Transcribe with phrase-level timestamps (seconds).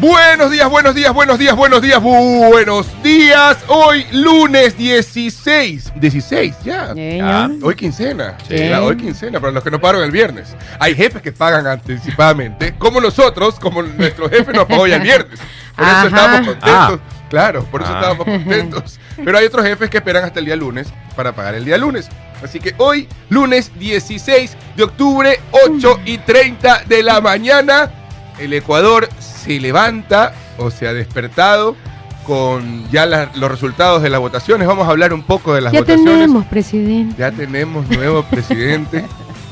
[0.00, 3.58] Buenos días, buenos días, buenos días, buenos días, buenos días.
[3.66, 5.92] Hoy lunes 16.
[5.96, 6.94] 16, ya.
[6.94, 7.50] Ya.
[7.62, 8.36] Hoy quincena.
[8.46, 8.56] Sí.
[8.56, 10.54] Ya, hoy quincena, para los que no pagaron el viernes.
[10.78, 15.40] Hay jefes que pagan anticipadamente, como nosotros, como nuestro jefe nos pagó ya el viernes.
[15.74, 16.06] Por eso Ajá.
[16.06, 16.70] estábamos contentos.
[16.70, 16.98] Ah.
[17.28, 17.96] Claro, por eso Ah.
[17.98, 19.00] estábamos contentos.
[19.16, 20.86] Pero hay otros jefes que esperan hasta el día lunes
[21.16, 22.08] para pagar el día lunes.
[22.42, 27.90] Así que hoy, lunes 16 de octubre, 8 y 30 de la mañana,
[28.38, 29.08] el Ecuador
[29.44, 31.76] se levanta o se ha despertado
[32.26, 34.68] con ya la- los resultados de las votaciones.
[34.68, 36.12] Vamos a hablar un poco de las Ya votaciones.
[36.14, 37.14] tenemos, presidente.
[37.18, 39.04] Ya tenemos nuevo presidente.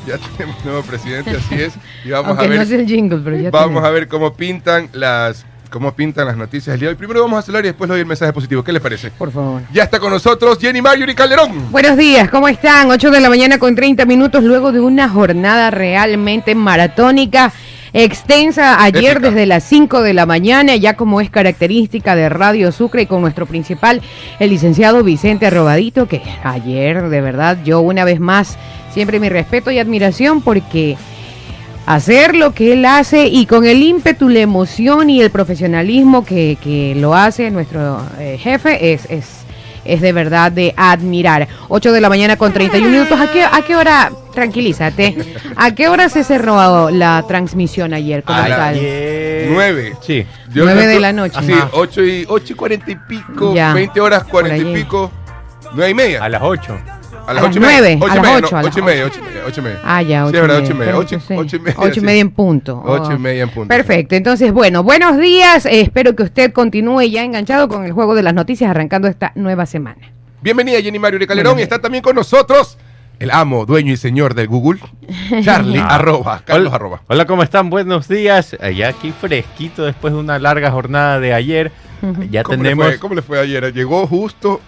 [0.07, 1.73] ya tenemos nuevo presidente, así es.
[2.05, 3.83] Y vamos Aunque a ver no es el jingle, pero ya Vamos tenemos.
[3.83, 6.97] a ver cómo pintan las cómo pintan las noticias del día de hoy.
[6.97, 8.63] Primero vamos a hablar y después le doy el mensaje positivo.
[8.63, 9.11] ¿Qué les parece?
[9.11, 9.61] Por favor.
[9.73, 11.69] Ya está con nosotros Jenny Marjorie Calderón.
[11.73, 12.89] Buenos días, ¿cómo están?
[12.89, 17.51] 8 de la mañana con 30 minutos luego de una jornada realmente maratónica,
[17.93, 19.29] extensa ayer Épica.
[19.29, 23.21] desde las 5 de la mañana, ya como es característica de Radio Sucre y con
[23.21, 24.01] nuestro principal,
[24.39, 28.57] el licenciado Vicente Arrobadito, que ayer de verdad yo una vez más,
[28.93, 30.97] siempre mi respeto y admiración porque
[31.87, 36.57] hacer lo que él hace y con el ímpetu, la emoción y el profesionalismo que,
[36.61, 39.25] que lo hace nuestro eh, jefe es, es,
[39.85, 41.47] es de verdad de admirar.
[41.69, 43.19] 8 de la mañana con 31 minutos.
[43.19, 45.17] ¿A qué, a qué hora, tranquilízate,
[45.55, 48.75] a qué hora se cerró la transmisión ayer como A la tal?
[48.75, 49.47] Ayer.
[49.51, 49.93] Nueve.
[50.01, 50.25] Sí.
[50.53, 51.39] Yo Nueve no de estoy- la noche.
[51.43, 51.69] Sí, Ajá.
[51.73, 55.11] 8 y, 8 y 40 y pico, Ya, 20 horas 40 por y pico,
[55.73, 56.23] 9 y media.
[56.23, 56.77] A las 8.
[57.25, 57.71] A las 8 y media.
[57.81, 59.21] nueve, a 8 y las media, ocho, no, a las 8 y media, 8 y
[59.23, 59.79] media, 8 y media.
[59.83, 60.73] Ah, ya, Sí, verdad, y 8 y media.
[60.75, 61.75] media, Pero 8 entonces, ocho y media.
[61.79, 62.05] ocho y sí.
[62.05, 62.83] media en punto.
[62.85, 63.67] Ocho y media en punto.
[63.67, 68.13] Perfecto, entonces bueno, buenos días, eh, espero que usted continúe ya enganchado con el juego
[68.15, 70.11] de las noticias arrancando esta nueva semana.
[70.41, 72.77] Bienvenida Jenny Mario Calderón Buenos y está también con nosotros
[73.19, 74.79] el amo, dueño y señor del Google,
[75.43, 75.95] Charlie, Ah.
[75.95, 77.01] arroba, Carlos, Hola, arroba.
[77.07, 77.69] hola, ¿cómo están?
[77.69, 78.55] Buenos días.
[78.75, 81.71] Ya aquí fresquito después de una larga jornada de ayer.
[82.29, 82.85] Ya ¿Cómo, tenemos.
[82.85, 83.73] le fue, ¿Cómo le fue ayer?
[83.73, 84.61] Llegó justo.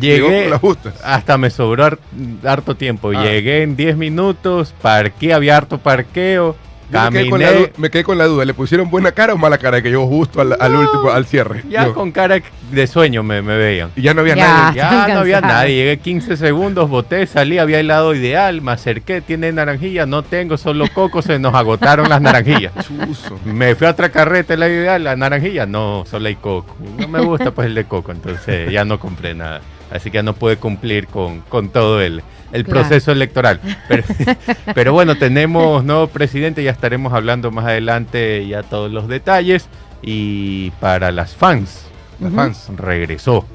[0.00, 0.94] Llegó Llegué con las justas.
[1.04, 1.98] hasta me sobró har-
[2.44, 3.10] harto tiempo.
[3.14, 3.22] Ah.
[3.22, 6.56] Llegué en 10 minutos, parqué, había harto parqueo,
[6.94, 7.72] Yo me, quedé con la caminé.
[7.76, 10.40] me quedé con la duda, ¿le pusieron buena cara o mala cara que llegó justo
[10.40, 11.62] al, al No, último, al cierre?
[11.68, 12.40] Ya Yo- con cara
[12.70, 13.90] de sueño me, me veían.
[13.96, 14.46] Y ya no había Ya.
[14.48, 14.76] nadie.
[14.78, 19.52] Ya no había nadie, llegué 15 segundos, boté, salí, había helado ideal, me acerqué, tiene
[19.52, 22.72] naranjilla, no tengo, solo coco, se nos agotaron las naranjillas.
[23.44, 26.76] Me fui a otra carreta, helado ideal, la naranjilla, no, solo hay coco.
[26.98, 29.60] No me gusta pues el de coco, entonces ya no compré nada.
[29.90, 32.22] Así que ya no pude cumplir con, con todo el,
[32.54, 32.80] el Claro.
[32.80, 33.60] proceso electoral.
[33.88, 34.04] Pero,
[34.74, 39.68] pero bueno, tenemos nuevo presidente, ya estaremos hablando más adelante ya todos los detalles.
[40.06, 41.82] Y para las fans,
[42.20, 42.70] Las fans.
[42.76, 43.46] regresó.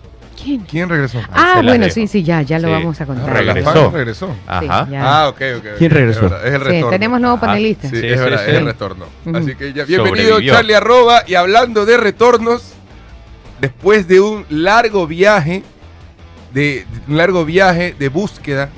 [0.42, 0.62] ¿Quién?
[0.62, 1.20] ¿Quién regresó?
[1.34, 2.74] Ah, bueno, sí, sí, ya, ya lo Sí.
[2.74, 3.44] vamos a Ah, contar.
[3.44, 3.92] las regresó.
[3.92, 4.36] regresó.
[4.48, 4.88] Ajá.
[4.98, 5.66] Ah, ok, ok.
[5.78, 6.26] ¿Quién regresó?
[6.26, 6.90] Es, verdad, es el Sí, retorno.
[6.90, 7.46] tenemos nuevo Ajá.
[7.46, 7.90] panelista.
[7.90, 8.52] Sí, Sí, es sí, verdad, sí.
[8.52, 9.06] es el retorno.
[9.34, 10.54] Así que ya, bienvenido Sobrevivió.
[10.54, 11.24] Charlie Arroba.
[11.28, 12.74] Y hablando de retornos,
[13.60, 15.62] después de un largo viaje,
[16.54, 18.70] de, de un largo viaje de búsqueda,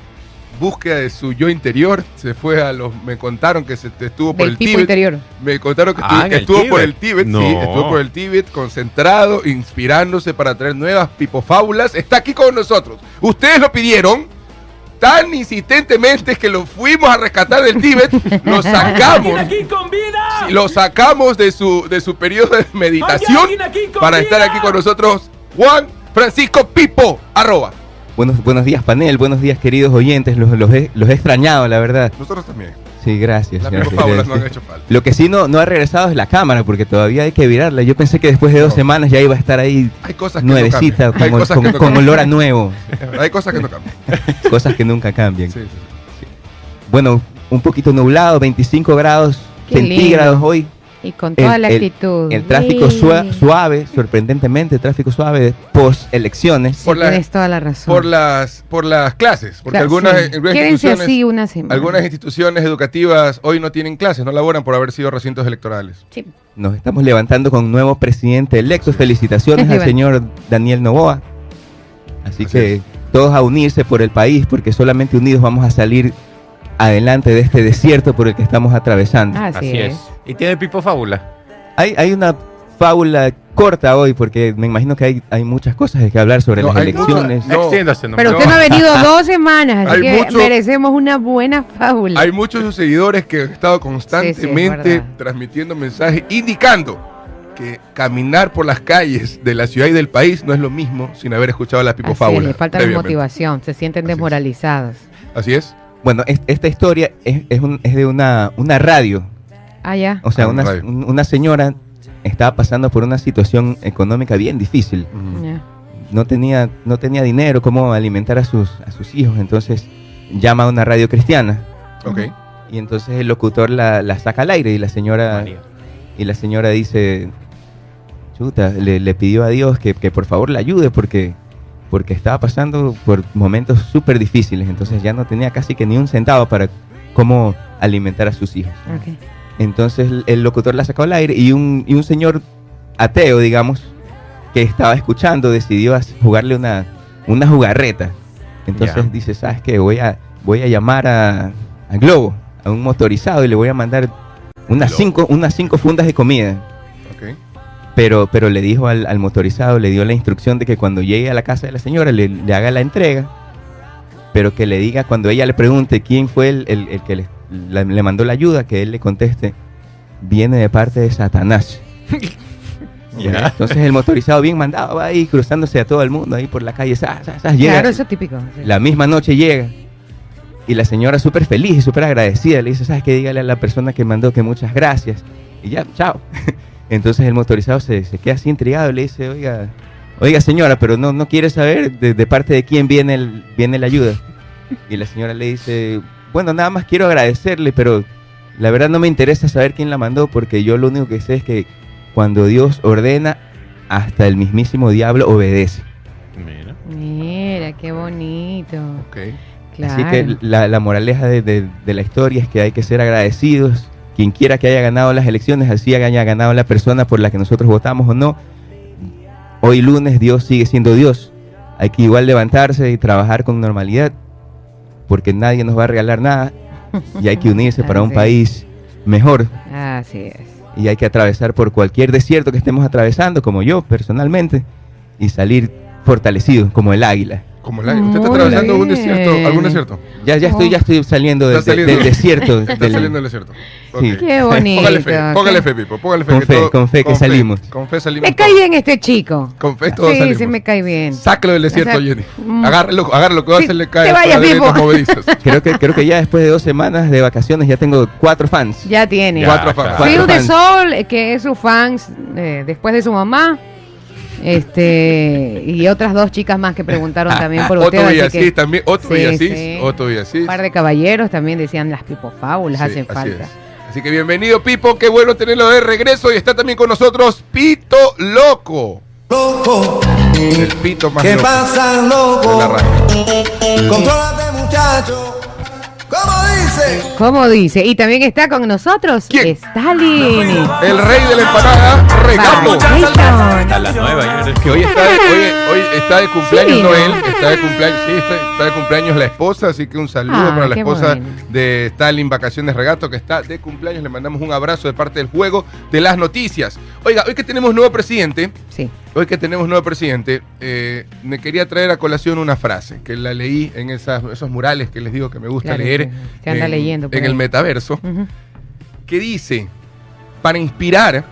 [0.62, 4.46] búsqueda de su yo interior, se fue a los, me contaron que se estuvo por
[4.46, 4.82] Del el tipo Tíbet.
[4.84, 5.20] interior.
[5.44, 8.00] Me contaron que Ah, estuvo, en que el estuvo por el Tíbet, sí, estuvo por
[8.00, 11.96] el Tíbet, concentrado, inspirándose para traer nuevas pipofábulas.
[11.96, 13.00] Está aquí con nosotros.
[13.20, 14.28] Ustedes lo pidieron
[15.00, 18.12] tan insistentemente que lo fuimos a rescatar del Tíbet,
[18.46, 19.40] lo sacamos.
[19.40, 20.48] aquí con vida!
[20.52, 24.24] Lo sacamos de su, de su periodo de meditación alguien aquí con para vida!
[24.30, 25.32] estar aquí con nosotros.
[25.58, 27.72] Juan Francisco Pipo, arroba.
[28.18, 29.18] Buenos, buenos días, panel.
[29.18, 30.38] Buenos días, queridos oyentes.
[30.38, 32.12] Los, los he, los he extrañado, la verdad.
[32.20, 32.72] Nosotros también.
[33.04, 33.64] Sí, gracias.
[33.64, 34.86] Las gracias, no han hecho falta.
[34.90, 37.82] Lo que sí no, no ha regresado es la cámara, porque todavía hay que virarla.
[37.82, 38.76] Yo pensé que después de dos No.
[38.76, 41.08] semanas ya iba a estar ahí Hay cosas que no nuevecita.
[41.16, 42.04] Hay como, cosas como- que no con cambian.
[42.04, 42.72] olor a nuevo.
[43.20, 43.96] Hay cosas que no cambian.
[44.52, 45.50] Cosas que nunca cambian.
[45.50, 46.28] Sí, sí.
[46.92, 49.40] Bueno, un poquito nublado, 25 grados
[49.70, 50.48] Qué centígrados lindo.
[50.48, 50.68] hoy.
[51.03, 52.31] Y con toda El- la el- actitud.
[52.31, 53.00] El tráfico Sí.
[53.39, 56.78] suave, sorprendentemente, tráfico suave post elecciones.
[56.78, 57.91] Sí, Por la- tienes toda la razón.
[57.91, 60.29] Por las, por las clases, porque Claro, algunas, sí.
[60.34, 61.73] algunas Quédense instituciones, así una semana.
[61.73, 66.06] algunas instituciones educativas hoy no tienen clases, no laboran por haber sido recintos electorales.
[66.12, 66.23] Sí.
[66.56, 68.94] Nos estamos levantando con un nuevo presidente electo.
[68.94, 70.21] Felicitaciones al señor
[70.51, 71.21] Daniel Novoa.
[72.25, 72.81] Así, Así que es.
[73.12, 76.13] todos a unirse por el país, porque solamente unidos vamos a salir
[76.77, 79.39] adelante de este desierto por el que estamos atravesando.
[79.39, 79.95] Así, Así es.
[80.25, 81.21] Y tiene Pipo Fábula.
[81.77, 82.35] Hay, hay una
[82.77, 86.62] fábula corta hoy, porque me imagino que hay, hay muchas cosas de que hablar sobre
[86.62, 87.45] No, las elecciones.
[87.47, 87.62] No.
[87.63, 88.18] Extiéndase nomás.
[88.18, 88.38] Pero No.
[88.38, 92.19] usted no ha venido dos semanas, así Hay que mucho- merecemos una buena fábula.
[92.19, 97.00] Hay muchos seguidores que han estado constantemente transmitiendo mensajes indicando
[97.56, 101.12] que caminar por las calles de la ciudad y del país no es lo mismo
[101.13, 102.47] sin haber escuchado la Así es, pipofábula.
[102.47, 104.18] le falta la motivación, se sienten Así es.
[104.18, 104.95] desmoralizados.
[105.35, 105.75] Así es.
[106.03, 109.25] Bueno, es- esta historia es, es un- es de una, una radio.
[109.83, 110.19] Ah, ya.
[110.24, 111.74] O sea, Ah, una, una señora
[112.24, 115.07] estaba pasando por una situación económica bien difícil.
[115.42, 115.62] Ya.
[116.12, 119.38] No tenía, no tenía dinero, cómo alimentar a sus, a sus hijos.
[119.39, 119.88] Entonces
[120.33, 121.62] llama a una radio cristiana.
[122.06, 122.19] Ok.
[122.72, 125.62] Y entonces el locutor la, la saca al aire y la señora, María.
[126.18, 127.30] y la señora dice,
[128.38, 131.33] chuta, le, le pidió a Dios que, que por favor la ayude porque,
[131.89, 134.69] porque estaba pasando por momentos súper difíciles.
[134.69, 136.69] Entonces ya no tenía casi que ni un centavo para
[137.13, 138.74] cómo alimentar a sus hijos.
[138.95, 139.16] Ok.
[139.62, 142.42] Entonces el, locutor la sacó al aire y un, y un señor
[142.98, 143.84] ateo, digamos,
[144.54, 146.86] que estaba escuchando, decidió jugarle una,
[147.28, 148.10] una jugarreta.
[148.68, 149.78] Entonces dice, ¿sabes qué?
[149.80, 151.52] Voy a, voy a llamar a,
[151.90, 154.10] a Globo, a un motorizado, y le voy a mandar
[154.68, 156.62] unas cinco, unas cinco fundas de comida.
[157.16, 157.36] Ok.
[157.96, 161.30] Pero, pero le dijo al, al motorizado, le dio la instrucción de que cuando llegue
[161.30, 163.30] a la casa de la señora le, le haga la entrega,
[164.34, 167.28] pero que le diga cuando ella le pregunte quién fue el, el- el que le,
[167.51, 169.53] la- le mandó la ayuda, que él le conteste,
[170.21, 171.80] viene de parte de Satanás.
[173.18, 176.74] Entonces el motorizado bien mandado va ahí cruzándose a todo el mundo ahí por la
[176.74, 178.38] calle, sa, sa, sa, llega, Claro, eso es típico.
[178.56, 178.62] sí.
[178.63, 179.68] la misma noche llega
[180.65, 183.13] y la señora súper feliz y súper agradecida le dice, ¿sabes qué?
[183.15, 185.24] Dígale a la persona que mandó que muchas gracias
[185.62, 186.21] y ya, chao.
[186.89, 189.68] Entonces el motorizado se, se queda así intrigado y le dice, oiga,
[190.19, 193.77] oiga señora, pero no, no quiere saber de, de parte de quién viene, el, viene
[193.77, 194.13] la ayuda.
[194.89, 196.01] Y la señora le dice,
[196.33, 198.04] bueno, nada más quiero agradecerle, pero
[198.60, 201.36] la verdad no me interesa saber quién la mandó porque yo lo único que sé
[201.36, 201.66] es que
[202.13, 203.38] cuando Dios ordena,
[203.89, 205.81] hasta el mismísimo diablo obedece.
[206.38, 206.75] Mira.
[206.98, 208.78] Mira, qué bonito.
[209.10, 209.18] Ok.
[209.75, 209.94] Claro.
[209.94, 213.00] Así que la, la moraleja de, de- de la historia es que hay que ser
[213.01, 213.89] agradecidos.
[214.16, 217.38] Quien quiera que haya ganado las elecciones, así haya ganado la persona por la que
[217.38, 218.36] nosotros votamos o no,
[219.62, 221.31] hoy lunes Dios sigue siendo Dios.
[221.78, 224.12] Hay que igual levantarse y trabajar con normalidad,
[225.12, 226.54] porque nadie nos va a regalar nada
[227.22, 228.66] y hay que unirse para un país
[229.06, 229.48] mejor.
[229.69, 230.38] Así es.
[230.78, 234.63] Y hay que atravesar por cualquier desierto que estemos atravesando, como yo personalmente,
[235.19, 235.69] y salir
[236.06, 237.44] fortalecido como el águila.
[237.62, 240.00] Como la, ¿Usted está atravesando un desierto, algún desierto?
[240.25, 241.94] Ya, ya estoy, ya estoy saliendo del, saliendo.
[241.94, 242.60] del desierto.
[242.62, 243.54] Está del- saliendo del desierto.
[244.00, 244.12] Sí.
[244.13, 244.19] Ok.
[244.19, 244.81] Qué bonito.
[244.81, 246.31] Póngale fe, póngale fe, Pipo, póngale fe.
[246.31, 247.60] Con que fe, con fe que salimos.
[247.69, 248.28] Con fe salimos.
[248.30, 249.54] Me cae bien este chico.
[249.60, 250.38] Con fe todos Sí, salimos.
[250.40, 251.13] sí me cae bien.
[251.13, 252.24] Sácalo del desierto, O sea, Jenny.
[252.46, 252.66] mm.
[252.66, 255.31] Agárralo, agárralo, que va a Sí, hacerle te caer vayas, por las Pipo.
[255.44, 258.86] Creo que, creo que ya después de dos semanas de vacaciones ya tengo cuatro fans.
[258.90, 259.42] Ya tiene.
[259.42, 260.02] Ya, Cuatro fans.
[260.02, 260.42] Phil de.
[260.42, 263.60] Sol, que es su fans eh, después de su mamá.
[264.44, 267.88] Este, y otras dos chicas más que preguntaron también por usted.
[268.00, 269.80] Otro así Villasís que también, otro Sí, Villasís, sí.
[270.06, 270.42] Villasís.
[270.42, 273.44] un par de caballeros también decían las pipofábulas Sí, hacen así falta.
[273.44, 273.50] es.
[273.90, 274.98] Así que bienvenido, Pipo.
[274.98, 276.32] Qué bueno tenerlo de regreso.
[276.32, 279.02] Y está también con nosotros Pito Loco.
[279.30, 280.00] Loco,
[280.40, 282.76] El Pito más ¿qué loco pasa, loco?
[282.78, 283.90] radio.
[283.90, 285.40] Contrólate, muchacho.
[286.10, 286.34] ¿Cómo
[286.86, 287.04] dice?
[287.18, 287.86] ¿Cómo dice?
[287.86, 289.48] Y también está con nosotros ¿Quién?
[289.50, 290.50] Stalin.
[290.83, 292.04] El rey de la empanada.
[292.66, 293.72] Vacation.
[293.72, 294.54] A las nueve.
[294.63, 296.95] Que hoy está, de, hoy, hoy está de cumpleaños, Sí, no ¿no?
[296.95, 300.36] él, está de cumpleaños, sí, está, está de cumpleaños la esposa, así que un saludo
[300.38, 301.25] Ah, para la esposa bueno.
[301.50, 305.28] de Stalin Vacaciones Regato, que está de cumpleaños, le mandamos un abrazo de parte del
[305.30, 306.78] juego de las noticias.
[307.04, 308.89] Oiga, hoy que tenemos nuevo presidente, Sí.
[309.16, 313.33] hoy que tenemos nuevo presidente, eh, me quería traer a colación una frase, que la
[313.33, 316.10] leí en esas, esos murales que les digo que me gusta Claro, leer
[316.45, 318.00] anda en, leyendo en el metaverso
[319.06, 319.68] que dice,
[320.41, 321.23] para inspirar,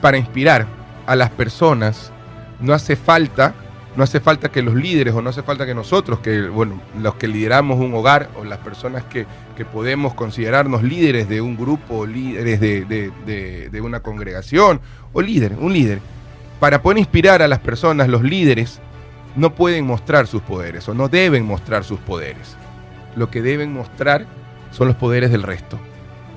[0.00, 0.66] para inspirar
[1.06, 2.12] a las personas,
[2.60, 3.54] no hace falta,
[3.96, 7.14] no hace falta que los líderes o no hace falta que nosotros, que bueno, los
[7.14, 9.26] que lideramos un hogar o las personas que,
[9.56, 14.80] que podemos considerarnos líderes de un grupo, líderes de, de- de- de una congregación,
[15.12, 16.00] o líder, un líder,
[16.60, 18.80] para poder inspirar a las personas, los líderes
[19.36, 22.56] no pueden mostrar sus poderes o no deben mostrar sus poderes.
[23.14, 24.26] Lo que deben mostrar
[24.70, 25.78] son los poderes del resto.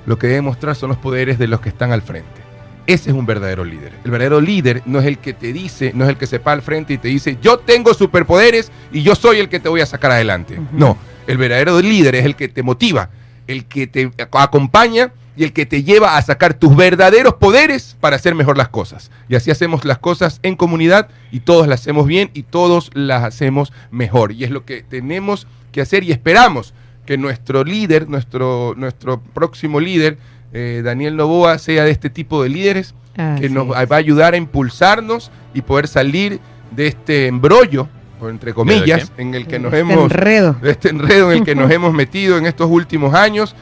[0.06, 2.42] Lo que deben mostrar son los poderes de los que están al frente.
[2.86, 3.92] Ese es un verdadero líder.
[4.04, 6.54] El verdadero líder no es el que te dice, no es el que se para
[6.54, 9.80] al frente y te dice, yo tengo superpoderes y yo soy el que te voy
[9.80, 10.60] a sacar adelante.
[10.72, 13.10] No, el verdadero líder es el que te motiva,
[13.46, 18.16] el que te acompaña y el que te lleva a sacar tus verdaderos poderes para
[18.16, 19.12] hacer mejor las cosas.
[19.28, 23.22] Y así hacemos las cosas en comunidad y todos las hacemos bien y todos las
[23.22, 24.32] hacemos mejor.
[24.32, 26.74] Y es lo que tenemos que hacer y esperamos
[27.12, 30.16] que nuestro líder, nuestro, nuestro próximo líder,
[30.54, 32.94] eh, Daniel Novoa, sea de este tipo de líderes
[33.38, 33.90] que nos es.
[33.92, 36.40] va a ayudar a impulsarnos y poder salir
[36.70, 37.86] de este embrollo,
[38.18, 40.56] o entre comillas, en el que nos Este hemos enredo.
[40.62, 43.54] de este enredo en el que nos hemos metido en estos últimos años.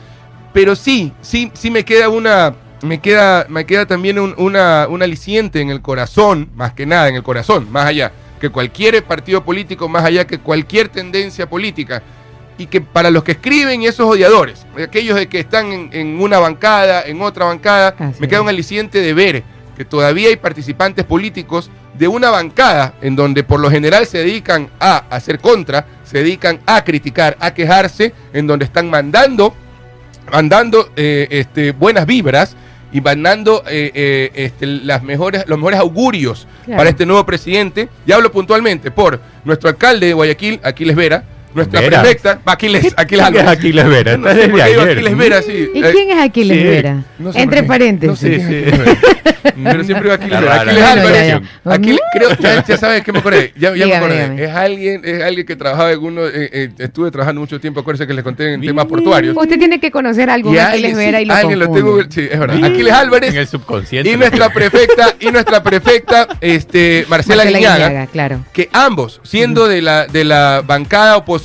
[0.52, 5.02] Pero sí, sí, sí me queda una, me queda, me queda también un, una, un
[5.02, 9.44] aliciente en el corazón, más que nada en el corazón, más allá que cualquier partido
[9.44, 12.00] político, más allá que cualquier tendencia política.
[12.60, 16.20] Y que para los que escriben y esos odiadores, aquellos de que están en, en
[16.20, 19.42] una bancada, en otra bancada, Así me queda un aliciente de ver
[19.78, 24.68] que todavía hay participantes políticos de una bancada en donde por lo general se dedican
[24.78, 29.54] a hacer contra, se dedican a criticar, a quejarse, en donde están mandando,
[30.30, 32.56] mandando eh, este, buenas vibras
[32.92, 36.76] y mandando eh, eh, este, las mejores, los mejores augurios Claro.
[36.78, 37.88] para este nuevo presidente.
[38.06, 42.00] Y hablo puntualmente por nuestro alcalde de Guayaquil, Aquiles Vera, nuestra Vera.
[42.02, 43.58] prefecta, Aquiles, Aquiles ¿Quién es Álvarez.
[43.58, 44.16] Aquiles Vera?
[44.16, 44.98] No Está sé por desde qué digo ayer.
[44.98, 45.70] Aquiles Vera, sí.
[45.74, 46.64] ¿Y Eh, quién es Aquiles sí.
[46.64, 47.02] Vera?
[47.18, 48.10] no sé Entre paréntesis.
[48.10, 49.10] No sé Sí.
[49.62, 50.60] Pero siempre digo Aquiles Vera.
[50.60, 51.28] Aquiles Álvarez.
[51.28, 51.72] ya, ya.
[51.72, 53.52] Aquiles- creo, ya, ya sabes que me acordé.
[53.56, 54.14] Ya, ya me acordé.
[54.22, 54.44] dígame.
[54.44, 56.26] Es alguien, es alguien que trabajaba en uno.
[56.26, 59.36] eh, eh, estuve trabajando mucho tiempo, acuérdense que les conté en temas portuarios.
[59.36, 61.92] Usted tiene que conocer a algún Y Aquiles Vera sí, y lo alguien lo tengo.
[61.92, 62.06] confunde.
[62.14, 62.64] Sí, es verdad.
[62.64, 63.30] Aquiles Álvarez.
[63.34, 64.10] En el subconsciente.
[64.10, 68.44] Y nuestra prefecta, y nuestra prefecta, este, Marcela, Marcela Guiñaga, Guiñaga, claro.
[68.52, 71.39] que ambos, siendo de la, de la bancada opositora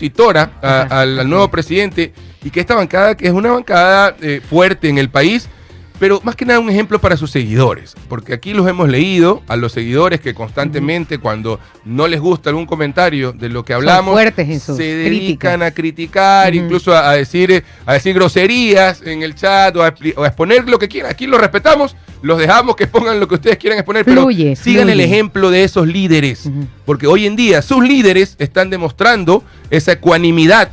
[0.62, 1.02] a- Ajá.
[1.02, 4.98] al, al nuevo presidente, y que esta bancada, que es una bancada eh, fuerte en
[4.98, 5.50] el país,
[6.00, 9.56] pero más que nada un ejemplo para sus seguidores, porque aquí los hemos leído, a
[9.56, 14.62] los seguidores que constantemente cuando no les gusta algún comentario de lo que hablamos, fuertes
[14.64, 15.62] se dedican críticas.
[15.62, 20.14] a criticar, incluso a, a decir, a decir groserías en el chat o a, expli-
[20.18, 21.12] o a exponer lo que quieran.
[21.12, 24.90] Aquí los respetamos, los dejamos que pongan lo que ustedes quieran exponer, pero Fluye, sigan
[24.90, 26.50] el ejemplo de esos líderes,
[26.86, 30.70] porque hoy en día sus líderes están demostrando esa ecuanimidad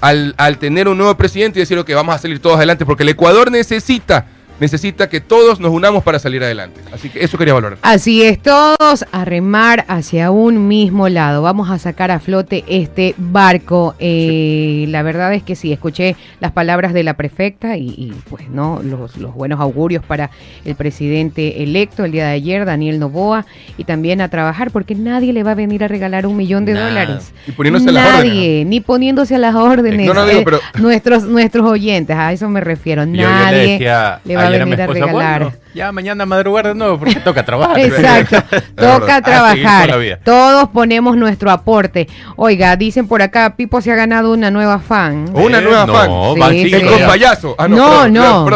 [0.00, 3.04] al, al tener un nuevo presidente y decir que vamos a salir todos adelante, porque
[3.04, 4.26] el Ecuador necesita,
[4.60, 6.80] necesita que todos nos unamos para salir adelante.
[6.92, 7.78] Así que eso quería valorar.
[7.82, 11.42] Así es, todos a remar hacia un mismo lado.
[11.42, 13.94] Vamos a sacar a flote este barco.
[13.98, 18.48] Eh, La verdad es que sí, escuché las palabras de la prefecta y, y, pues
[18.48, 20.30] no, los, los buenos augurios para
[20.64, 23.46] el presidente electo el día de ayer, Daniel Novoa,
[23.76, 26.74] y también a trabajar porque nadie le va a venir a regalar un millón de
[26.74, 26.88] Nada.
[26.88, 27.32] dólares.
[27.46, 28.66] Y poniéndose a las nadie, órdenes.
[28.66, 30.06] ni poniéndose a las órdenes.
[30.06, 33.04] No, no, digo, Eh, pero- nuestros, nuestros oyentes, a eso me refiero.
[33.04, 36.74] Yo- yo le Nadie decía le va a ayer mi venir ya mañana madrugar de
[36.74, 37.78] nuevo porque toca trabajar.
[37.80, 38.36] Exacto,
[38.76, 40.20] toca A seguir toda la trabajar.
[40.24, 42.08] Todos ponemos nuestro aporte.
[42.36, 45.26] Oiga, dicen por acá, Pipo se ha ganado una nueva fan.
[45.34, 46.52] Una Eh, nueva no, fan.
[46.52, 46.80] Sí, sí.
[46.82, 47.06] con ya.
[47.06, 47.54] payaso.
[47.58, 48.50] Ah, no, no, no,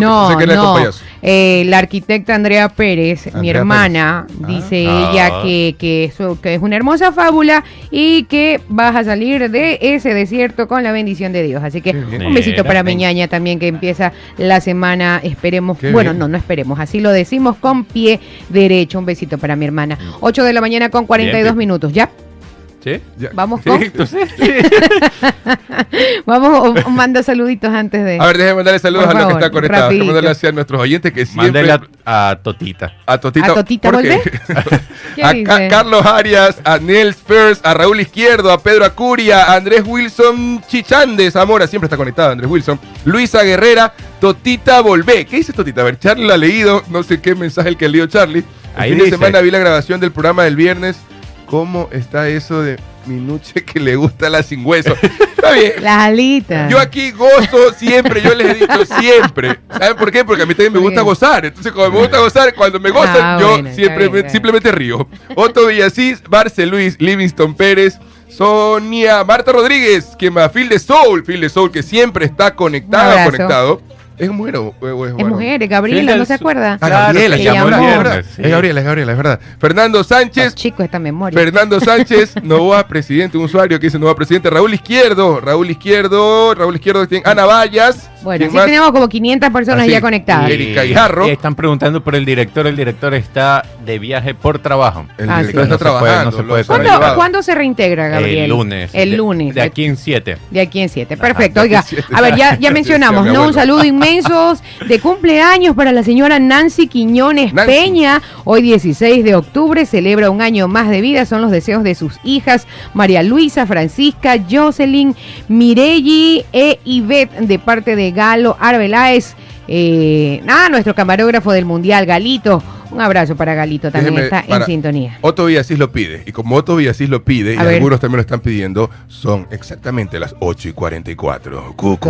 [0.00, 0.90] no.
[1.22, 4.40] Eh, la arquitecta Andrea Pérez, mi hermana, Pérez.
[4.42, 4.46] Ah.
[4.48, 5.10] dice Ah.
[5.12, 9.78] ella que, que, eso- que es una hermosa fábula y que vas a salir de
[9.80, 11.62] ese desierto con la bendición de Dios.
[11.62, 16.10] Así que un besito para mi ñaña también que empieza la semana, esperemos, Qué bueno,
[16.10, 16.18] bien.
[16.20, 18.98] no, no esperemos, así lo decimos con pie derecho.
[18.98, 19.96] Un besito para mi hermana.
[19.96, 20.14] Mm.
[20.20, 21.56] 8 de la mañana con 42 Bien, bien.
[21.56, 22.10] minutos, ¿ya?
[22.82, 23.00] ¿Sí?
[23.18, 23.28] Ya.
[23.34, 23.68] Vamos Sí.
[23.68, 23.80] con,
[26.26, 28.18] vamos, o- o manda saluditos antes de...
[28.20, 29.88] A ver, déjeme mandarle saludos a los que están conectados.
[29.90, 31.62] Déjeme mandarle así a nuestros oyentes que siempre...
[31.62, 32.94] mándale a, a Totita.
[33.06, 33.52] A Totita.
[33.52, 34.08] ¿A Totita ¿Por qué?
[34.16, 34.80] volver?
[35.14, 35.44] ¿Qué a?
[35.44, 40.62] Ca- Carlos Arias, a Nels First, a Raúl Izquierdo, a Pedro Acuria, a Andrés Wilson
[40.66, 45.26] Chichande, Zamora, siempre está conectado Andrés Wilson, Luisa Guerrera, Totita Volvé.
[45.26, 45.82] ¿Qué dice Totita?
[45.82, 48.44] A ver, Charlie la ha leído, no sé qué mensaje el que leído Charlie.
[48.76, 49.16] El Ahí fin de dice.
[49.16, 50.96] semana vi la grabación del programa del viernes.
[51.50, 54.94] ¿Cómo está eso de Minuche que le gusta la sin hueso?
[55.02, 55.72] Está bien.
[55.80, 56.70] Las alitas.
[56.70, 59.58] Yo aquí gozo siempre, yo les he dicho siempre.
[59.68, 60.24] ¿Saben por qué?
[60.24, 61.44] Porque a mí también me gusta gozar.
[61.46, 64.70] Entonces, como me gusta gozar, cuando me gozan, Ah, yo bueno, siempre, bien, me- simplemente
[64.70, 65.08] río.
[65.34, 71.40] Otto Villasís, Barce Luis, Livingston Pérez, Sonia, Marta Rodríguez, que me Phil de Soul, Phil
[71.40, 72.56] de Soul, que siempre está abrazo.
[72.56, 73.82] conectado.
[74.20, 76.74] ¿Es mujer o, o- es Es mujer, Gabriela, ¿no se acuerda?
[76.74, 77.68] Ah, Claro, Gabriela, se llamó.
[77.68, 78.24] es verdad.
[78.36, 78.42] Sí.
[78.44, 79.40] Es Gabriela, es Gabriela, es verdad.
[79.58, 81.38] Fernando Sánchez, Chico, esta memoria.
[81.38, 86.74] Fernando Sánchez, Novoa presidente, un usuario que dice Novoa presidente, Raúl Izquierdo, Raúl Izquierdo, Raúl
[86.76, 87.06] Izquierdo.
[87.24, 88.10] Ana Vallas.
[88.22, 88.66] Bueno, ¿quién sí más?
[88.66, 89.90] tenemos como 500 personas Así.
[89.92, 90.50] ya conectadas.
[90.50, 90.84] Y Erika.
[90.84, 92.66] Y están preguntando por el director.
[92.66, 95.06] El director está de viaje por trabajo.
[95.18, 95.72] El Ah, director sí.
[95.72, 96.30] está No se puede- trabajando.
[96.30, 96.64] no se puede.
[96.64, 98.44] ¿Cuándo, cuándo se reintegra, Gabriel?
[98.44, 98.90] El lunes.
[98.94, 99.54] El lunes.
[99.54, 100.36] De, aquí en 7.
[100.50, 101.14] De aquí en siete.
[101.14, 101.60] Ajá, Perfecto.
[101.60, 102.04] de aquí Oiga, siete.
[102.12, 103.46] a ver, ya, ya mencionamos, ¿no?
[103.46, 107.72] Un saludo inmenso de cumpleaños para la señora Nancy Quiñones Nancy.
[107.72, 108.22] Peña.
[108.44, 111.24] Hoy 16 de octubre celebra un año más de vida.
[111.26, 115.14] Son los deseos de sus hijas María Luisa, Francisca, Jocelyn,
[115.48, 119.34] Mirelli e Ivette de parte de Galo Arbeláez.
[119.68, 122.62] Eh, nuestro camarógrafo del Mundial, Galito.
[122.90, 125.18] Un abrazo para Galito, también Déjeme está para- en sintonía.
[125.20, 126.22] Otto Villasís lo pide.
[126.26, 127.68] Y como Otto Villasís lo pide, y ver.
[127.76, 131.74] algunos también lo están pidiendo, son exactamente las 8 y 44.
[131.76, 132.08] Cucu,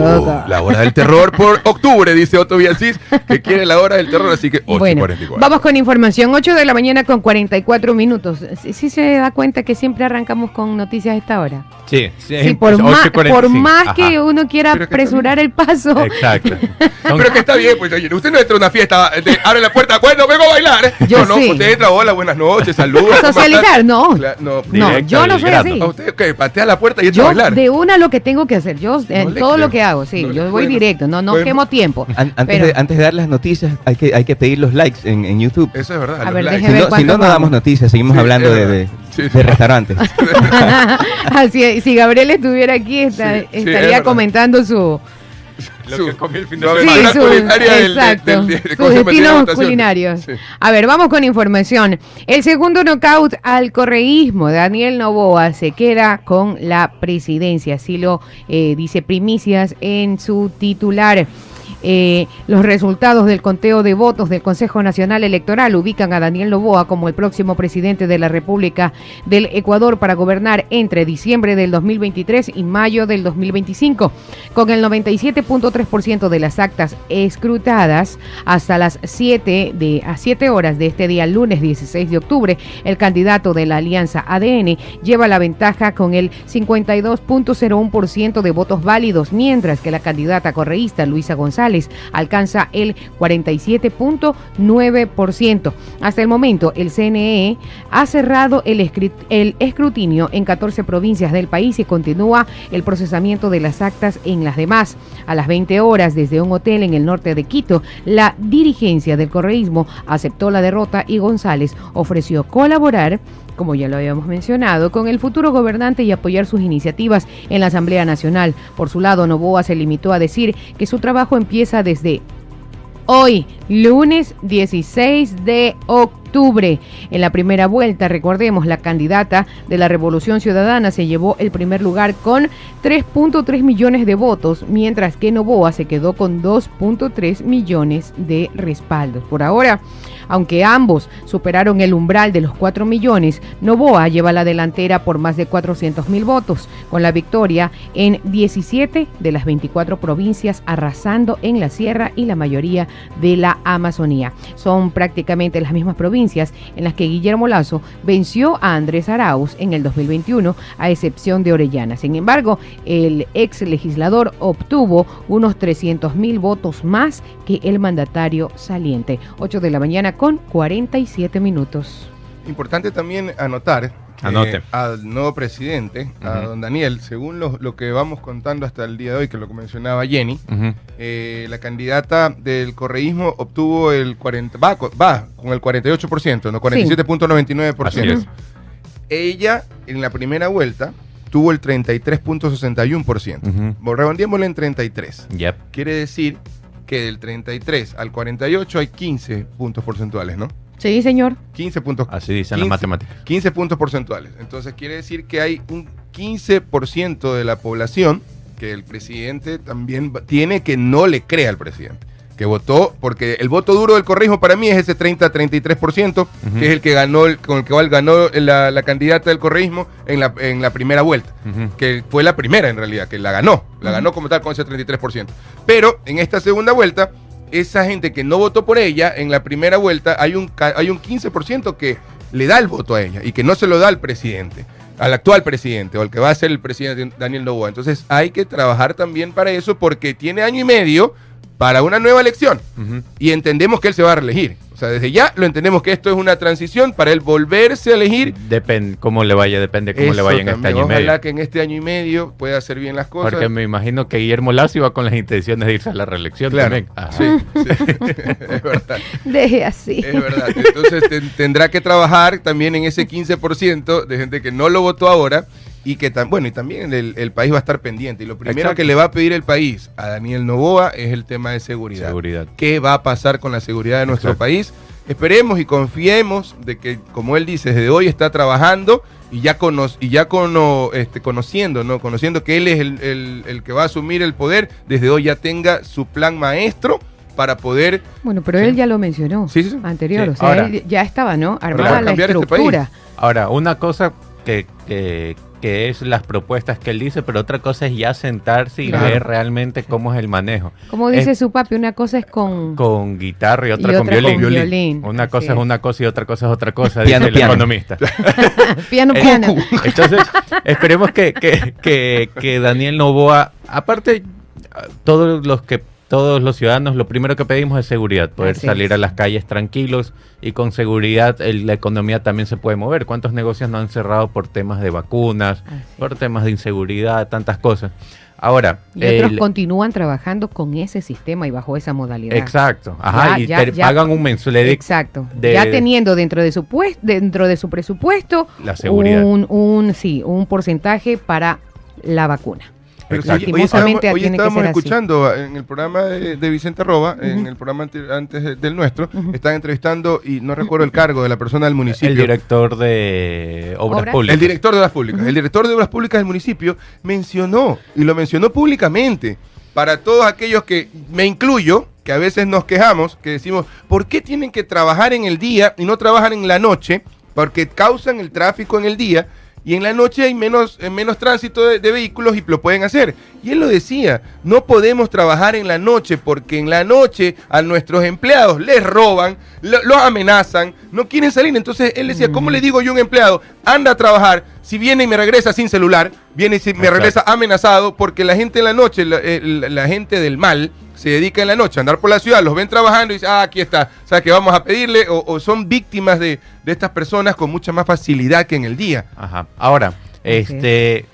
[0.48, 4.32] la hora del terror por octubre, dice Otto Villasís, que quiere la hora del terror,
[4.32, 5.40] así que 8 y Bueno, 44.
[5.40, 6.34] vamos con información.
[6.34, 8.38] 8 de la mañana con 44 minutos.
[8.62, 11.64] ¿Sí, sí se da cuenta que siempre arrancamos con noticias a esta hora?
[11.86, 13.94] Sí, sí, Sí, por, ocho más, y cuarenta y por más Ajá.
[13.94, 16.04] que uno quiera que apresurar el paso.
[16.04, 16.54] Exacto.
[17.02, 19.72] Pero que está bien, pues oye, usted no entra a una fiesta, de, abre la
[19.72, 20.69] puerta, bueno, vengo a bailar.
[21.08, 21.50] Yo no, no, sí.
[21.52, 23.14] usted entra, hola, buenas noches, saludos.
[23.22, 23.84] ¿A socializar?
[23.84, 24.16] No.
[24.40, 25.80] No, yo no soy así.
[25.80, 26.34] ¿A usted qué?
[26.34, 27.54] Patea la puerta y entra a Yo bailar.
[27.54, 28.78] de una lo que tengo que hacer.
[28.78, 29.66] Yo en le todo creo.
[29.66, 30.22] lo que hago, sí.
[30.32, 31.06] Yo voy bueno, directo.
[31.08, 31.44] No, no bueno.
[31.44, 32.06] quemo tiempo.
[32.16, 34.74] An- antes, Pero- de, antes de dar las noticias, hay que, hay que pedir los
[34.74, 35.70] likes en, en YouTube.
[35.74, 36.22] Eso es verdad.
[36.26, 36.44] A ver.
[36.44, 39.30] Si déjeme ver no, si no, damos noticias, seguimos Sí, hablando de, de- Sí, de
[39.30, 39.42] sí.
[39.42, 39.96] restaurantes.
[41.34, 45.00] Así es, si Gabriel estuviera aquí, estaría comentando su,
[45.98, 46.92] Lo que comí el fin de su semana.
[46.92, 50.20] Sí, aventura su- culinaria del- del- exacto, del- del- sus destinos culinarios.
[50.20, 50.32] Sí.
[50.60, 51.98] A ver, vamos con información.
[52.26, 58.74] El segundo knockout al correísmo, Daniel Novoa se queda con la presidencia, así lo eh,
[58.76, 61.26] dice Primicias en su titular.
[61.82, 66.86] Eh, los resultados del conteo de votos del Consejo Nacional Electoral ubican a Daniel Novoa
[66.86, 68.92] como el próximo presidente de la República
[69.26, 74.12] del Ecuador para gobernar entre diciembre del 2023 y mayo del 2025,
[74.52, 80.86] con el 97.3% de las actas escrutadas hasta las 7 de a 7 horas de
[80.86, 85.94] este día lunes 16 de octubre, el candidato de la Alianza ADN lleva la ventaja
[85.94, 91.69] con el 52.01% de votos válidos, mientras que la candidata correísta Luisa González
[92.12, 95.72] alcanza el 47.9%.
[96.00, 97.58] Hasta el momento, el CNE
[97.90, 98.80] ha cerrado el,
[99.58, 104.56] escrutinio en 14 provincias del país y continúa el procesamiento de las actas en las
[104.56, 104.96] demás.
[105.26, 109.30] A las 20 horas, desde un hotel en el norte de Quito, la dirigencia del
[109.30, 113.20] correísmo aceptó la derrota y González ofreció colaborar
[113.60, 117.66] como ya lo habíamos mencionado, con el futuro gobernante y apoyar sus iniciativas en la
[117.66, 118.54] Asamblea Nacional.
[118.74, 122.22] Por su lado, Novoa se limitó a decir que su trabajo empieza desde
[123.04, 126.78] hoy, lunes 16 de octubre.
[127.10, 131.82] En la primera vuelta, recordemos, la candidata de la Revolución Ciudadana se llevó el primer
[131.82, 132.44] lugar con
[132.82, 139.22] 3.3 millones de votos, mientras que Novoa se quedó con 2.3 millones de respaldos.
[139.24, 139.80] Por ahora,
[140.30, 145.36] aunque ambos superaron el umbral de los 4 millones, Novoa lleva la delantera por más
[145.36, 151.60] de 400 mil votos, con la victoria en 17 de las 24 provincias, arrasando en
[151.60, 152.88] la sierra y la mayoría
[153.20, 154.32] de la Amazonía.
[154.54, 159.72] Son prácticamente las mismas provincias en las que Guillermo Lazo venció a Andrés Arauz en
[159.72, 161.96] el 2021, a excepción de Orellana.
[161.96, 169.18] Sin embargo, el ex legislador obtuvo unos 300 mil votos más que el mandatario saliente.
[169.38, 172.06] 8 de la mañana con 47 minutos.
[172.46, 174.60] Importante también anotar que Anote.
[174.70, 179.12] al nuevo presidente, a don Daniel, según lo, lo que vamos contando hasta el día
[179.12, 180.38] de hoy, que lo que mencionaba Jenny,
[180.98, 187.86] eh, la candidata del correísmo obtuvo el 40, va, va con el 48%, no 47.99%.
[187.86, 188.26] Así es.
[189.08, 190.92] Ella en la primera vuelta
[191.30, 193.74] tuvo el 33.61%.
[193.82, 193.96] Ujú.
[193.96, 195.28] Redondeémosle en 33.
[195.30, 195.56] Yep.
[195.70, 196.36] Quiere decir
[196.90, 200.48] que del 33 al 48 hay 15 puntos porcentuales, ¿no?
[200.76, 201.36] Sí, señor.
[201.52, 202.08] 15 puntos.
[202.10, 203.22] Así dicen las 15 matemáticas.
[203.22, 204.32] 15 puntos porcentuales.
[204.40, 208.22] Entonces quiere decir que hay un 15% de la población
[208.58, 212.08] que el presidente también tiene que no le crea al presidente.
[212.40, 216.58] Que votó, porque el voto duro del correísmo para mí es ese 30-33%, Ujú.
[216.58, 220.20] que es el que ganó, con el que ganó la, la candidata del correísmo en
[220.20, 221.34] la, en la primera vuelta
[221.76, 224.64] que fue la primera en realidad, que la ganó, la ganó como tal con ese
[224.64, 225.26] 33%.
[225.66, 227.10] Pero en esta segunda vuelta,
[227.50, 230.98] esa gente que no votó por ella, en la primera vuelta hay un, hay un
[230.98, 231.98] 15% que
[232.32, 234.64] le da el voto a ella y que no se lo da al presidente,
[234.98, 237.68] al actual presidente o al que va a ser el presidente Daniel Novoa.
[237.68, 241.12] Entonces hay que trabajar también para eso porque tiene año y medio
[241.60, 242.58] para una nueva elección
[243.18, 244.56] y entendemos que él se va a reelegir.
[244.72, 247.96] O sea, desde ya lo entendemos que esto es una transición para él volverse a
[247.96, 251.20] elegir Depende cómo le vaya, depende cómo le vaya en este año y Ojalá medio.
[251.20, 253.32] que en este año y medio pueda hacer bien las cosas.
[253.32, 256.50] Porque me imagino que Guillermo Lazo iba con las intenciones de irse a la reelección
[256.50, 256.70] Claro.
[256.76, 256.88] también.
[256.96, 257.12] Ajá.
[257.12, 257.24] Sí,
[257.56, 257.68] sí.
[258.40, 258.98] es verdad.
[259.26, 259.98] Deje así.
[260.02, 260.48] Es verdad.
[260.56, 265.08] Entonces ten- tendrá que trabajar también en ese 15% de gente que no lo votó
[265.08, 265.44] ahora
[265.84, 268.24] y que tam- bueno, y también el, el país va a estar pendiente.
[268.24, 268.76] Y lo primero Exacto.
[268.76, 272.08] que le va a pedir el país a Daniel Novoa es el tema de seguridad.
[272.08, 272.46] Seguridad.
[272.56, 274.38] ¿Qué va a pasar con la seguridad de nuestro Exacto.
[274.44, 274.72] país?
[275.08, 279.86] Esperemos y confiemos de que, como él dice, desde hoy está trabajando y ya, cono
[279.98, 281.98] y ya cono este, conociendo, ¿no?
[282.00, 285.24] Conociendo que él es el, el- el que va a asumir el poder, desde hoy
[285.24, 287.00] ya tenga su plan maestro
[287.36, 288.66] para poder Bueno, pero Sí.
[288.66, 289.78] él ya lo mencionó Sí, sí, sí.
[289.82, 290.30] anterior, Sí.
[290.32, 291.58] o sea, Ahora- él ya estaba, ¿no?
[291.62, 292.36] Armada la este país.
[292.36, 292.90] estructura.
[293.16, 294.12] Ahora, una cosa
[294.44, 298.82] que, que, que es las propuestas que él dice, pero otra cosa es ya sentarse
[298.82, 299.04] y Claro.
[299.06, 300.72] ver realmente cómo es el manejo.
[300.88, 304.06] Como dice Es- su papi, una cosa es con, Con guitarra y otra y con
[304.06, 304.40] otra violín.
[304.40, 305.04] con violín.
[305.04, 307.34] Una Así cosa es una cosa y otra cosa es otra cosa, Piano, dice el
[307.34, 307.52] piano.
[307.52, 307.96] economista.
[308.90, 309.54] piano, Eh, piano.
[309.84, 310.20] Entonces,
[310.64, 314.22] esperemos que, que, que, que Daniel Novoa, aparte,
[315.04, 318.86] todos los que todos los ciudadanos lo primero que pedimos es seguridad, poder Así salir
[318.86, 318.90] es.
[318.92, 323.06] a las calles tranquilos y con seguridad el- la economía también se puede mover.
[323.06, 327.58] ¿Cuántos negocios no han cerrado por temas de vacunas, Así por temas de inseguridad, tantas
[327.58, 327.92] cosas?
[328.42, 332.36] Ahora, Y otros el- continúan trabajando con ese sistema y bajo esa modalidad.
[332.36, 333.84] exacto, ajá, Ya, y ya, te ya.
[333.86, 335.28] pagan un mensual Exacto.
[335.34, 339.22] de- ya teniendo dentro de su pues- dentro de su presupuesto La seguridad.
[339.22, 341.58] un, un sí, un porcentaje para
[342.02, 342.64] la vacuna.
[343.10, 344.66] Pero si hoy estábamos, hoy así.
[344.68, 347.48] escuchando en el programa de, de Vicente Arroba, en Ujú.
[347.48, 349.32] el programa ante- antes de- del nuestro, Ujú.
[349.34, 352.08] están entrevistando, y no recuerdo el cargo de la persona del municipio.
[352.08, 354.12] el director de obras, Obras.
[354.12, 354.34] públicas.
[354.34, 355.26] El director de Obras Públicas.
[355.26, 359.36] El director de Obras Públicas del municipio mencionó, y lo mencionó públicamente,
[359.74, 364.20] para todos aquellos que, me incluyo, que a veces nos quejamos, que decimos, ¿por qué
[364.20, 367.02] tienen que trabajar en el día y no trabajan en la noche?
[367.34, 369.28] Porque causan el tráfico en el día
[369.64, 372.82] y en la noche hay menos, eh, menos tránsito de, de vehículos y lo pueden
[372.82, 373.14] hacer.
[373.42, 377.60] Y él lo decía, no podemos trabajar en la noche porque en la noche a
[377.62, 381.54] nuestros empleados les roban, lo- los amenazan, no quieren salir.
[381.56, 385.04] Entonces él decía, ¿cómo le digo yo a un empleado, anda a trabajar, si viene
[385.04, 388.64] y me regresa sin celular, viene y si me regresa amenazado porque la gente en
[388.64, 391.80] la noche, la, eh, la- la gente del mal, se dedica en la noche a
[391.80, 394.30] andar por la ciudad, los ven trabajando y dicen, ah, aquí está, o sea, que
[394.30, 398.46] vamos a pedirle, o, o son víctimas de, de estas personas con mucha más facilidad
[398.46, 399.06] que en el día.
[399.16, 399.46] Ajá.
[399.56, 401.06] Ahora, este,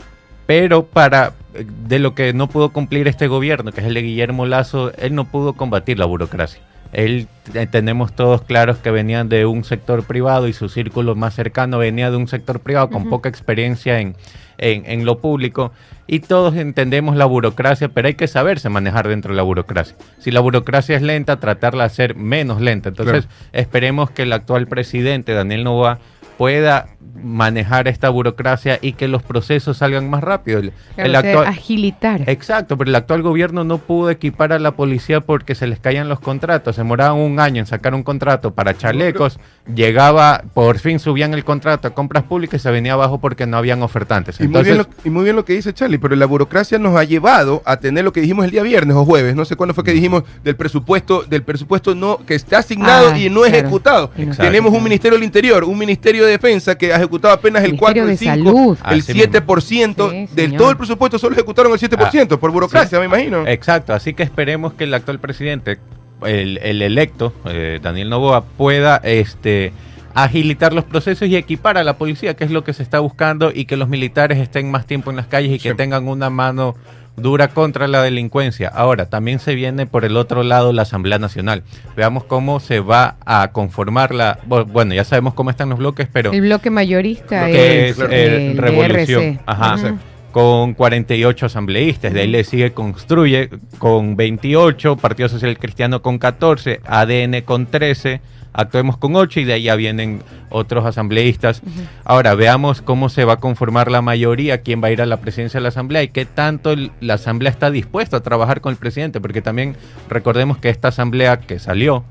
[0.45, 4.45] pero para de lo que no pudo cumplir este gobierno, que es el de Guillermo
[4.45, 6.61] Lazo, él no pudo combatir la burocracia.
[6.93, 11.35] Él eh, tenemos todos claros que venían de un sector privado y su círculo más
[11.35, 14.17] cercano venía de un sector privado con poca experiencia en,
[14.59, 15.73] en, en lo público.
[16.07, 19.97] Y todos entendemos la burocracia, pero hay que saberse manejar dentro de la burocracia.
[20.19, 22.91] Si la burocracia es lenta, tratarla de hacer menos lenta.
[22.91, 25.99] Entonces, esperemos que el actual presidente, Daniel Novoa,
[26.39, 30.59] pueda manejar esta burocracia y que los procesos salgan más rápido.
[30.59, 32.29] El, Claro, el actual, agilitar.
[32.29, 36.09] Exacto, pero el actual gobierno no pudo equipar a la policía porque se les caían
[36.09, 36.77] los contratos.
[36.77, 39.39] Se demoraban un año en sacar un contrato para chalecos.
[39.75, 43.57] Llegaba, por fin subían el contrato a compras públicas y se venía abajo porque no
[43.57, 44.41] habían ofertantes.
[44.41, 46.97] Y muy, bien lo, y muy bien lo que dice Charlie, pero la burocracia nos
[46.97, 49.75] ha llevado a tener lo que dijimos el día viernes o jueves, no sé cuándo
[49.75, 53.57] fue que dijimos del presupuesto, del presupuesto no que está asignado Ah, y no claro.
[53.57, 54.11] ejecutado.
[54.17, 54.43] Exacto.
[54.43, 58.03] Tenemos un Ministerio del Interior, un Ministerio de Defensa que ha ejecutado apenas el Ministerio
[58.03, 58.79] 4, el de 5, Salud.
[58.93, 59.33] el Así mismo.
[59.33, 63.01] 7% Sí, del todo el presupuesto solo ejecutaron el 7% por burocracia, Sí.
[63.01, 63.47] me imagino.
[63.47, 65.79] Exacto, así que esperemos que el actual presidente,
[66.25, 69.73] el, el electo, eh, Daniel Novoa, pueda este,
[70.15, 73.53] agilitar los procesos y equipar a la policía, que es lo que se está buscando,
[73.55, 75.77] y que los militares estén más tiempo en las calles y que Sí.
[75.77, 76.75] tengan una mano
[77.17, 78.69] dura contra la delincuencia.
[78.69, 81.63] Ahora, también se viene por el otro lado la Asamblea Nacional.
[81.97, 84.39] Veamos cómo se va a conformar la...
[84.49, 86.33] bu- Bueno, ya sabemos cómo están los bloques, pero...
[86.33, 89.35] el bloque mayorista que es, eh, el Revolución.
[89.37, 89.41] DRC.
[89.47, 89.95] Ajá.
[90.33, 92.13] Con 48 asambleístas.
[92.13, 93.49] De ahí le sigue Construye
[93.79, 98.21] con 28, Partido Social Cristiano con 14, ADN con 13,
[98.59, 101.61] Actuemos con 8 y de ahí ya vienen otros asambleístas.
[102.05, 105.19] Ahora veamos cómo se va a conformar la mayoría, quién va a ir a la
[105.19, 108.79] presidencia de la asamblea y qué tanto la asamblea está dispuesta a trabajar con el
[108.79, 109.77] presidente, porque también
[110.09, 112.05] recordemos que esta asamblea que salió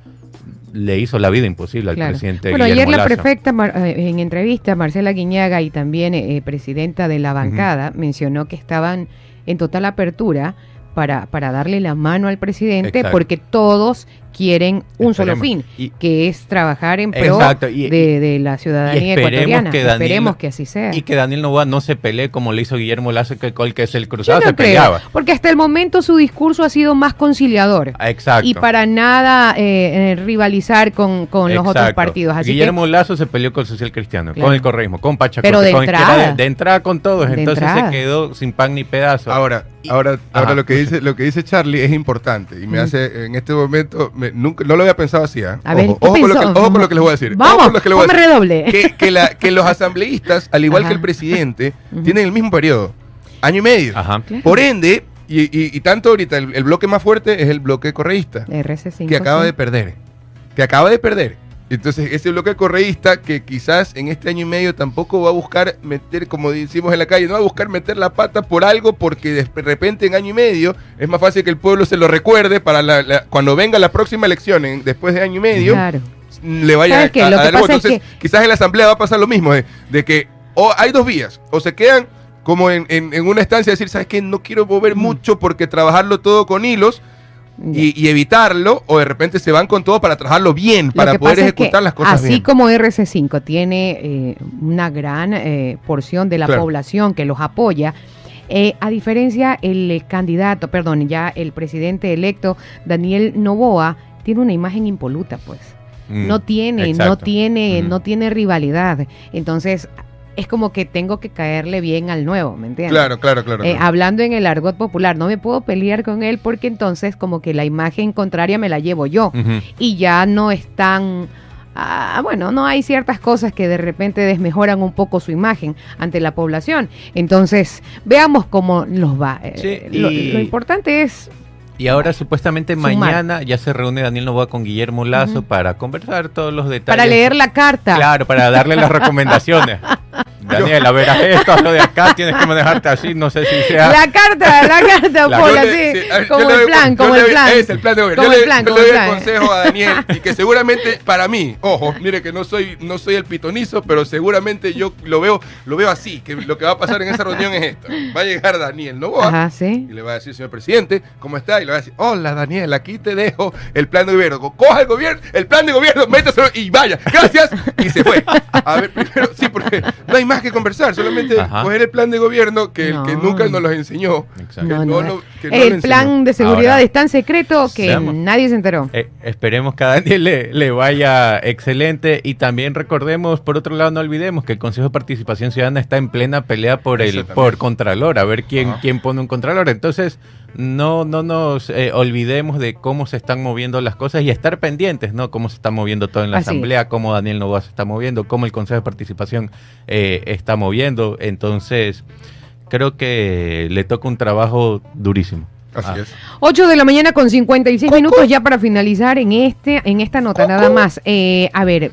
[0.71, 2.12] le hizo la vida imposible al Claro.
[2.12, 3.08] presidente Bueno, ayer la Lazo.
[3.08, 8.55] prefecta eh, en entrevista, Marcela Guiñaga y también eh, presidenta de la bancada, mencionó que
[8.58, 9.08] estaban
[9.45, 10.55] en total apertura
[10.93, 13.12] para, para darle la mano al presidente Exacto.
[13.12, 15.65] porque todos quieren un solo Esperemos.
[15.65, 19.34] fin, Y- que es trabajar en pro Exacto, y- de, de la ciudadanía y esperemos
[19.34, 19.71] ecuatoriana.
[19.71, 20.93] que Daniel- esperemos que así sea.
[20.93, 23.95] Y que Daniel Novoa no se pelee como le hizo Guillermo Lazo, que que es
[23.95, 25.02] el cruzado no se creo, peleaba.
[25.12, 27.93] porque hasta el momento su discurso ha sido más conciliador.
[28.00, 28.48] Ah, Exacto.
[28.48, 32.36] Y para nada eh, eh, rivalizar con, con los otros partidos.
[32.38, 34.48] Así Guillermo Lazo se peleó con el social cristiano, Claro.
[34.48, 36.28] con el correísmo, con Pachacuti, Pero de con que entrada.
[36.32, 37.91] de, de entrada con todos, entonces entrada.
[37.91, 39.32] se quedó sin pan ni pedazo.
[39.32, 40.56] Ahora, Y- ahora, ahora Ajá.
[40.56, 44.12] lo que dice, lo que dice Charlie es importante y me hace en este momento,
[44.15, 45.43] me- nunca, no lo había pensado así.
[45.43, 45.59] ¿ah?
[45.63, 46.59] A ver, ojo, ¿qué ojo con lo que, pensó?
[46.61, 47.35] ojo con lo que les voy a decir.
[47.39, 48.29] ojo Vamos, que les voy a ponme decir.
[48.29, 48.65] redoble.
[48.71, 50.89] Que, que la- que los asambleístas, al igual Ajá.
[50.89, 52.93] que el presidente, tienen el mismo periodo,
[53.41, 53.97] año y medio.
[53.97, 54.21] Ajá.
[54.25, 54.43] Claro.
[54.43, 57.93] Por ende, y, y- y tanto ahorita el, el bloque más fuerte es el bloque
[57.93, 59.07] correísta, RC5.
[59.07, 59.45] que acaba sí.
[59.47, 59.93] de perder.
[60.55, 61.38] Que acaba de perder.
[61.69, 65.78] Entonces, ese bloque correísta que quizás en este año y medio tampoco va a buscar
[65.82, 68.93] meter, como decimos en la calle, no va a buscar meter la pata por algo
[68.93, 72.08] porque de repente en año y medio es más fácil que el pueblo se lo
[72.08, 75.73] recuerde para la- la- cuando venga la próxima elección, en- después de año y medio,
[75.73, 76.01] Claro.
[76.43, 79.19] le vaya a, a- a dar es Entonces, quizás en la asamblea va a pasar
[79.19, 82.06] lo mismo, de, de que o hay dos vías, o se quedan
[82.43, 84.21] como en, en- en una estancia, decir, ¿sabes qué?
[84.21, 84.99] No quiero mover Mm.
[84.99, 87.01] mucho porque trabajarlo todo con hilos
[87.73, 91.35] y, y evitarlo, o de repente se van con todo para trabajarlo bien, para poder
[91.37, 92.41] pasa es que ejecutar las cosas así bien.
[92.41, 96.61] como RC5 tiene eh, una gran eh, porción de la Claro.
[96.63, 97.93] población que los apoya,
[98.47, 104.53] Eh, a diferencia, el eh, candidato, perdón, ya el presidente electo, Daniel Novoa, tiene una
[104.53, 105.59] imagen impoluta, pues.
[106.09, 107.89] Mm, no tiene, no tiene, Mm.
[107.89, 109.07] no tiene rivalidad.
[109.33, 109.89] Entonces,
[110.36, 112.91] es como que tengo que caerle bien al nuevo, ¿me entiendes?
[112.98, 113.63] Claro, claro, claro.
[113.63, 113.86] Eh, claro.
[113.86, 117.54] hablando en el argot popular, no me puedo pelear con él porque entonces como que
[117.54, 119.32] la imagen contraria me la llevo yo
[119.80, 121.28] y ya no es tan...
[121.76, 126.19] ah, bueno, no hay ciertas cosas que de repente desmejoran un poco su imagen ante
[126.19, 126.89] la población.
[127.13, 129.39] Entonces, veamos cómo nos va.
[129.43, 129.54] Eh,
[129.91, 131.30] Sí, lo importante es...
[131.77, 132.95] Y ahora supuestamente Sumar.
[132.95, 136.85] mañana ya se reúne Daniel Novoa con Guillermo Lazo para conversar todos los detalles.
[136.97, 137.95] Para leer la carta.
[137.95, 139.79] Claro, para darle las recomendaciones.
[140.47, 143.73] Daniel, a ver, haz esto, lo de acá, tienes que manejarte así, no sé si
[143.73, 143.89] sea...
[143.91, 147.21] La carta, la carta, La- Paul, así, le- ver, como le el plan, como le
[147.21, 147.49] el plan.
[147.49, 148.23] Es el plan de gobierno.
[148.23, 150.34] Como yo el le, plan, como le el doy el consejo a Daniel y que
[150.34, 154.93] seguramente para mí, ojo, mire que no soy no soy el pitonizo, pero seguramente yo
[155.03, 157.63] lo veo lo veo así, que lo que va a pasar en esa reunión es
[157.63, 157.88] esto.
[158.15, 159.88] Va a llegar Daniel Novoa Ajá, sí.
[159.89, 161.62] y le va a decir, señor presidente, ¿cómo está?
[161.62, 164.39] Y le va a decir, hola Daniel, aquí te dejo el plan de gobierno.
[164.55, 167.49] Coja el gobierno, el plan de gobierno, métaselo y vaya, gracias.
[167.84, 168.23] Y se fue.
[168.51, 171.63] A ver, primero, sí, porque no hay más que conversar, solamente Ajá.
[171.63, 173.24] coger el plan de gobierno que el que No.
[173.24, 174.26] nunca nos los enseñó.
[174.63, 176.24] No, no, lo- no el lo plan enseñó.
[176.26, 178.89] de seguridad Ahora, es tan secreto que seamos- nadie se enteró.
[178.93, 183.91] Eh, esperemos que a Daniel le, le vaya excelente y también recordemos, por otro lado,
[183.91, 187.58] no olvidemos que el Consejo de Participación Ciudadana está en plena pelea por el por
[187.58, 188.80] Contralor, a ver quién, Ajá.
[188.82, 189.69] quién pone un Contralor.
[189.69, 190.19] Entonces,
[190.57, 195.13] no, no nos eh, olvidemos de cómo se están moviendo las cosas y estar pendientes,
[195.13, 195.29] ¿no?
[195.31, 196.47] Cómo se está moviendo todo en la Así es.
[196.49, 199.51] Asamblea, cómo Daniel Novoa se está moviendo, cómo el Consejo de Participación
[199.87, 201.17] eh, está moviendo.
[201.19, 202.03] Entonces,
[202.69, 205.47] creo que le toca un trabajo durísimo.
[205.73, 205.97] Así Ah.
[206.03, 206.13] es.
[206.39, 210.47] 8 de la mañana con 56 minutos ya para finalizar en este en esta nota
[210.47, 211.01] nada más.
[211.03, 211.91] Eh, a ver,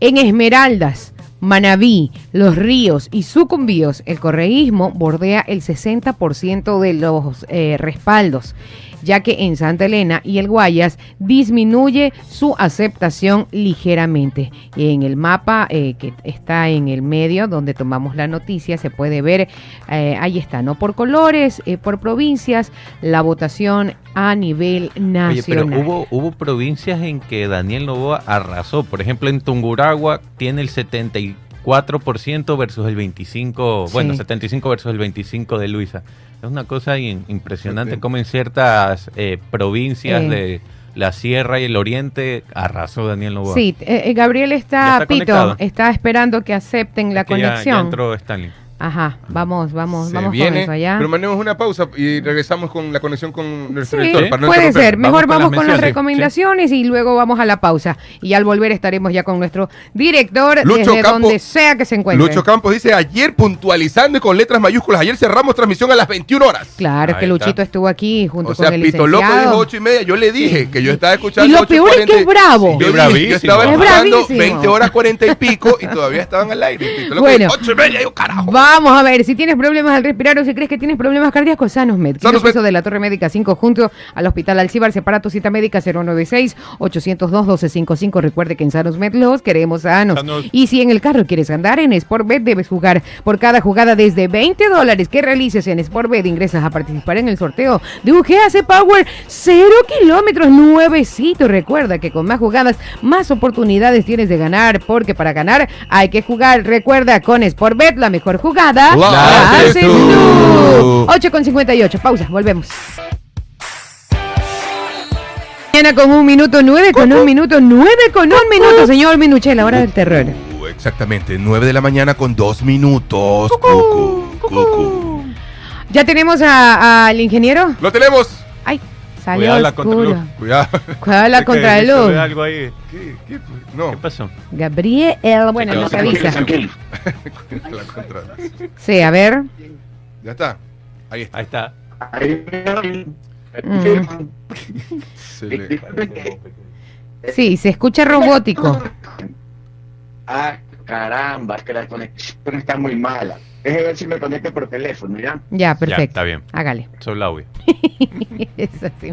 [0.00, 7.76] en Esmeraldas, Manabí, Los Ríos y Sucumbíos, el correísmo bordea el 60% de los eh,
[7.78, 8.54] respaldos,
[9.02, 14.50] ya que en Santa Elena y el Guayas disminuye su aceptación ligeramente.
[14.76, 19.22] En el mapa eh, que está en el medio, donde tomamos la noticia, se puede
[19.22, 19.48] ver,
[19.90, 20.78] eh, ahí está, ¿no?
[20.78, 25.66] Por colores, eh, por provincias, la votación a nivel Oye, nacional.
[25.68, 28.84] pero hubo, hubo provincias en que Daniel Novoa arrasó.
[28.84, 33.92] Por ejemplo, en Tunguragua tiene el 74% versus el 25%, Sí.
[33.92, 36.02] bueno, 75 versus el 25 de Luisa.
[36.42, 40.28] Es una cosa in- impresionante como en ciertas eh, provincias Eh.
[40.28, 40.60] de
[40.94, 43.54] la Sierra y el Oriente arrasó Daniel Novoa.
[43.54, 45.56] Sí, eh, eh, Gabriel está, está Pito, conectado.
[45.58, 47.80] está esperando que acepten la que ya- ya conexión.
[47.86, 48.50] entró Stanley.
[48.82, 50.94] Ajá, vamos, vamos, Se vamos con viene, eso allá.
[50.96, 54.30] pero mandemos una pausa y regresamos con la conexión con nuestro Sí, director.
[54.30, 54.96] para no puede ser.
[54.96, 57.98] Mejor Vamos con las con recomendaciones y luego vamos a la pausa.
[58.22, 61.94] Y al volver estaremos ya con nuestro director Lucho desde Campos- donde sea que se
[61.94, 62.26] encuentre.
[62.26, 65.02] Lucho Campos dice ayer puntualizando y con letras mayúsculas.
[65.02, 66.68] Ayer cerramos transmisión a las 21 horas.
[66.78, 67.26] Claro Ahí que está.
[67.26, 69.58] Luchito estuvo aquí junto O sea, con el Pito Loco dijo licenciado.
[69.58, 70.02] 8 y media.
[70.02, 71.46] Yo le dije que yo estaba escuchando.
[71.48, 72.66] Y lo 8 peor es que es bravo.
[72.66, 73.28] Yo, Es dije, bravísimo.
[73.30, 74.38] yo estaba Es escuchando bravísimo.
[74.38, 76.86] 20 horas 40 y pico y todavía estaban al aire.
[76.96, 77.38] Pito Loco Bueno.
[77.44, 78.02] dijo, 8 y media.
[78.02, 78.50] Yo, carajo.
[78.72, 81.72] Vamos a ver, si tienes problemas al respirar o si crees que tienes problemas cardíacos,
[81.72, 82.12] Sanosmed.
[82.12, 82.50] Quinto Sanosmed.
[82.50, 84.92] piso de la Torre Médica 5 junto al Hospital Alcibar.
[84.92, 88.20] Separa tu cita médica 096-802-1255.
[88.20, 90.20] Recuerde que en Sanosmed los queremos sanos.
[90.20, 90.44] Sanos.
[90.52, 94.28] Y si en el carro quieres andar en Sportbet, debes jugar por cada jugada desde
[94.28, 96.24] 20 dólares que realices en Sportbet.
[96.24, 101.48] Ingresas a participar en el sorteo de un GAC Power 0 kilómetros nuevecito.
[101.48, 106.22] Recuerda que con más jugadas, más oportunidades tienes de ganar, porque para ganar hay que
[106.22, 106.64] jugar.
[106.64, 108.72] Recuerda, con Sportbet, la mejor jugada La
[109.10, 109.88] la haces tú.
[109.88, 111.06] tú.
[111.08, 111.98] 8 con 58.
[111.98, 112.66] Pausa, volvemos.
[115.72, 119.64] Mañana con un minuto, 9 con un minuto, 9 con un minuto, señor Minuche, la
[119.64, 120.26] hora del terror.
[120.68, 123.50] Exactamente, 9 de la mañana con 2 minutos.
[123.52, 125.24] Cucu, cucu.
[125.90, 127.74] Ya tenemos a- al ingeniero.
[127.80, 128.28] Lo tenemos.
[129.30, 129.94] Salió Cuidado la oscuro.
[129.96, 130.28] contraluz.
[130.38, 130.68] Cuidado.
[131.00, 132.08] Cuidado la que contraluz.
[132.08, 132.72] ve algo ahí.
[132.90, 133.38] ¿Qué, qué?
[133.74, 134.30] No, ¿Qué pasó?
[134.52, 135.16] Gabriel,
[135.52, 136.30] bueno, quedó nos sin avisa.
[137.70, 138.52] la contraluz.
[138.76, 139.42] Sí, a ver.
[140.22, 140.56] Ya está.
[141.10, 141.38] Ahí está.
[142.12, 142.82] Ahí está.
[143.64, 144.28] Mm.
[145.16, 145.80] Se le-
[147.34, 148.80] Sí, se escucha robótico.
[150.26, 150.56] Ah,
[150.90, 153.38] caramba, es que la conexión está muy mala.
[153.62, 155.40] Déjeme ver si me conecto por teléfono, ¿ya?
[155.50, 156.02] Ya, Ya, perfecto.
[156.02, 156.42] está bien.
[156.52, 156.88] Hágale.
[157.06, 157.44] Audio.
[158.56, 159.12] Eso sí.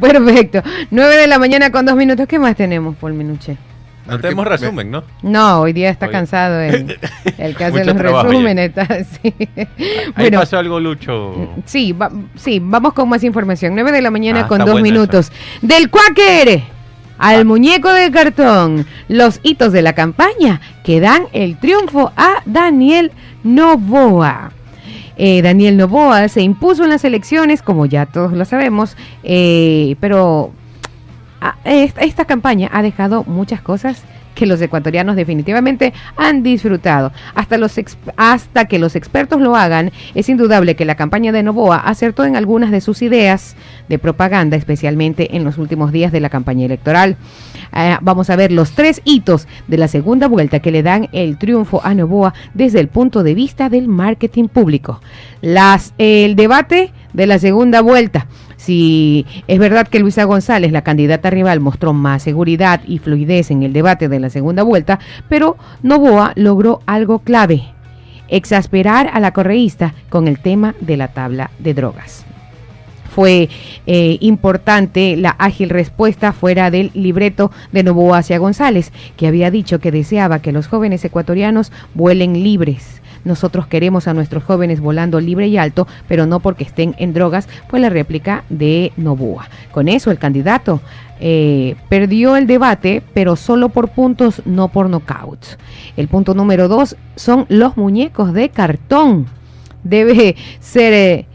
[0.00, 0.62] Perfecto.
[0.90, 2.26] 9 de la mañana con dos minutos.
[2.26, 3.52] ¿Qué más tenemos, Paul Minuche?
[3.52, 5.02] No Porque tenemos me- resumen, ¿no?
[5.22, 6.96] No, hoy día está Hoy- cansado el,
[7.38, 8.68] el que hace los trabajo resúmenes.
[8.76, 9.34] está- sí.
[9.56, 9.66] Ahí
[10.16, 11.48] Bueno, pasó algo, Lucho.
[11.64, 13.74] sí, va- sí, vamos con más información.
[13.74, 15.32] 9 de la mañana Ah, con dos minutos.
[15.62, 16.62] Del Quaker
[17.18, 17.44] al Ah.
[17.44, 18.86] muñeco de cartón.
[19.08, 23.12] Los hitos de la campaña que dan el triunfo a Daniel
[23.44, 24.52] Novoa.
[25.18, 30.52] eh, Daniel Novoa se impuso en las elecciones, como ya todos lo sabemos, eh, pero
[31.40, 34.02] a- esta, esta campaña ha dejado muchas cosas
[34.36, 37.10] que los ecuatorianos definitivamente han disfrutado.
[37.34, 37.74] Hasta, los
[38.16, 42.36] hasta que los expertos lo hagan, es indudable que la campaña de Novoa acertó en
[42.36, 43.56] algunas de sus ideas
[43.88, 47.16] de propaganda, especialmente en los últimos días de la campaña electoral.
[47.74, 51.38] Eh, vamos a ver los tres hitos de la segunda vuelta que le dan el
[51.38, 55.00] triunfo a Novoa desde el punto de vista del marketing público.
[55.40, 58.26] Las, el debate de la segunda vuelta.
[58.66, 63.62] Si es verdad que Luisa González, la candidata rival, mostró más seguridad y fluidez en
[63.62, 64.98] el debate de la segunda vuelta,
[65.28, 67.62] pero Novoa logró algo clave,
[68.26, 72.26] exasperar a la correísta con el tema de la tabla de drogas
[73.08, 73.48] fue
[73.86, 79.78] eh, importante la ágil respuesta fuera del libreto de Novoa hacia González, que había dicho
[79.78, 83.00] que deseaba que los jóvenes ecuatorianos vuelen libres.
[83.26, 87.48] Nosotros queremos a nuestros jóvenes volando libre y alto, pero no porque estén en drogas,
[87.68, 89.50] fue la réplica de Novoa.
[89.72, 90.80] Con eso el candidato
[91.20, 95.58] eh, perdió el debate, pero solo por puntos, no por knockouts.
[95.98, 99.26] El punto número dos son los muñecos de cartón.
[99.82, 100.92] Debe ser...
[100.94, 101.26] eh,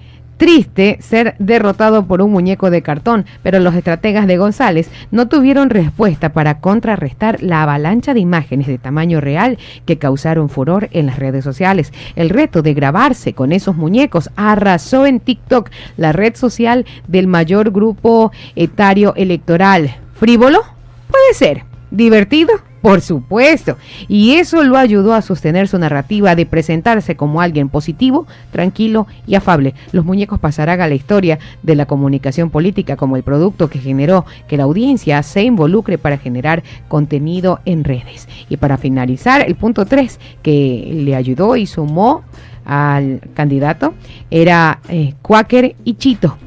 [0.42, 5.70] triste ser derrotado por un muñeco de cartón, pero los estrategas de González no tuvieron
[5.70, 11.20] respuesta para contrarrestar la avalancha de imágenes de tamaño real que causaron furor en las
[11.20, 11.94] redes sociales.
[12.16, 17.70] El reto de grabarse con esos muñecos arrasó en TikTok, la red social del mayor
[17.70, 19.96] grupo etario electoral.
[20.16, 20.64] ¿Frívolo?
[21.08, 21.66] Puede ser.
[21.92, 22.71] ¿Divertido?
[22.82, 23.78] Por supuesto.
[24.08, 29.36] Y eso lo ayudó a sostener su narrativa de presentarse como alguien positivo, tranquilo y
[29.36, 29.76] afable.
[29.92, 34.26] Los muñecos pasarán a la historia de la comunicación política como el producto que generó
[34.48, 38.28] que la audiencia se involucre para generar contenido en redes.
[38.50, 42.24] Y para finalizar, el punto 3 que le ayudó y sumó
[42.66, 43.94] al candidato
[44.30, 46.38] era eh, Quaker y Chito.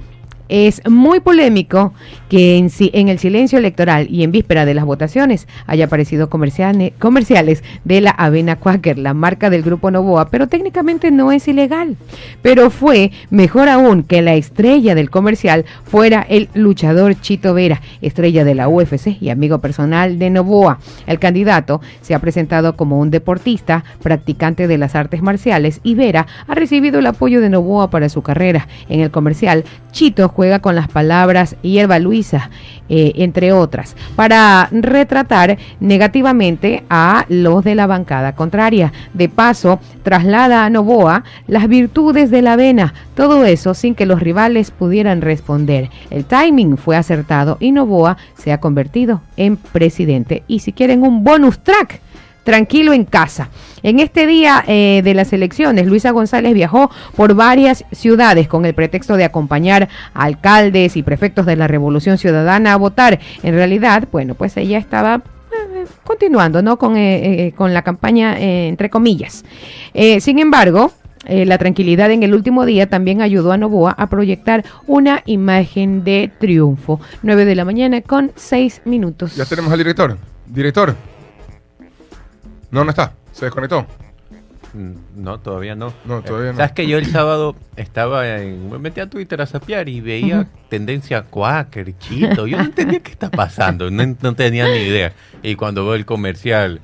[0.48, 1.94] Es muy polémico
[2.28, 7.64] que en, en el silencio electoral y en víspera de las votaciones haya aparecido comerciales
[7.84, 11.96] de la avena Quaker, la marca del grupo Novoa, pero técnicamente no es ilegal.
[12.42, 18.44] Pero fue mejor aún que la estrella del comercial fuera el luchador Chito Vera, estrella
[18.44, 20.78] de la UFC y amigo personal de Novoa.
[21.06, 26.26] El candidato se ha presentado como un deportista, practicante de las artes marciales y Vera
[26.46, 28.68] ha recibido el apoyo de Novoa para su carrera.
[28.88, 32.50] En el comercial, Chito juega con las palabras hierba Luisa,
[32.88, 38.92] eh, entre otras, para retratar negativamente a los de la bancada contraria.
[39.14, 44.20] De paso, traslada a Novoa las virtudes de la avena, todo eso sin que los
[44.20, 45.90] rivales pudieran responder.
[46.10, 50.42] El timing fue acertado y Novoa se ha convertido en presidente.
[50.48, 52.00] Y si quieren un bonus track,
[52.44, 53.48] tranquilo en casa.
[53.82, 58.74] En este día eh, de las elecciones, Luisa González viajó por varias ciudades con el
[58.74, 63.18] pretexto de acompañar a alcaldes y prefectos de la Revolución Ciudadana a votar.
[63.42, 65.22] En realidad, bueno, pues ella estaba
[65.74, 66.78] eh, continuando, ¿no?
[66.78, 69.44] Con, eh, eh, con la campaña, entre comillas.
[70.20, 70.92] Sin embargo,
[71.26, 76.30] la tranquilidad en el último día también ayudó a Novoa a proyectar una imagen de
[76.38, 77.00] triunfo.
[77.22, 79.36] 9 de la mañana con 6 minutos.
[79.36, 80.18] Ya tenemos al director.
[80.46, 81.13] Director.
[82.74, 83.12] No, no está.
[83.32, 83.86] Se desconectó.
[84.72, 85.92] Mm, No, todavía no.
[86.04, 86.56] No, todavía no.
[86.56, 88.68] Sabes que yo el sábado estaba en.
[88.70, 90.48] Me metí a Twitter a sapear y veía Ujú.
[90.68, 92.46] tendencia Quaker, Chito.
[92.48, 93.90] Yo no entendía qué está pasando.
[93.90, 95.12] No, no tenía ni idea.
[95.42, 96.80] Y cuando veo el comercial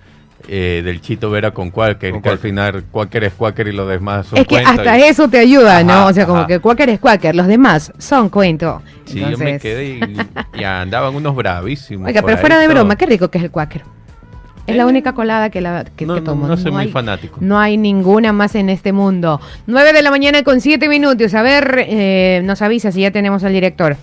[0.48, 3.88] eh, del Chito Vera con Quaker, Con que al final Quaker es Quaker y los
[3.88, 6.06] demás son Es que cuentos, hasta y- eso te ayuda, ¿no?
[6.06, 6.46] O sea, como ajá.
[6.46, 8.80] que Quaker es Quaker, los demás son cuento.
[9.04, 12.06] Sí, yo me quedé y, y andaban unos bravísimos.
[12.06, 13.82] Oiga, pero fuera de broma, qué rico que es el Quaker.
[14.70, 16.46] Es la única colada que, la, que, no, que tomo.
[16.46, 17.38] no soy muy hay, fanático.
[17.40, 19.40] No hay ninguna más en este mundo.
[19.66, 21.34] 9 de la mañana con 7 minutos.
[21.34, 23.96] A ver, eh, nos avisa si ya tenemos al director.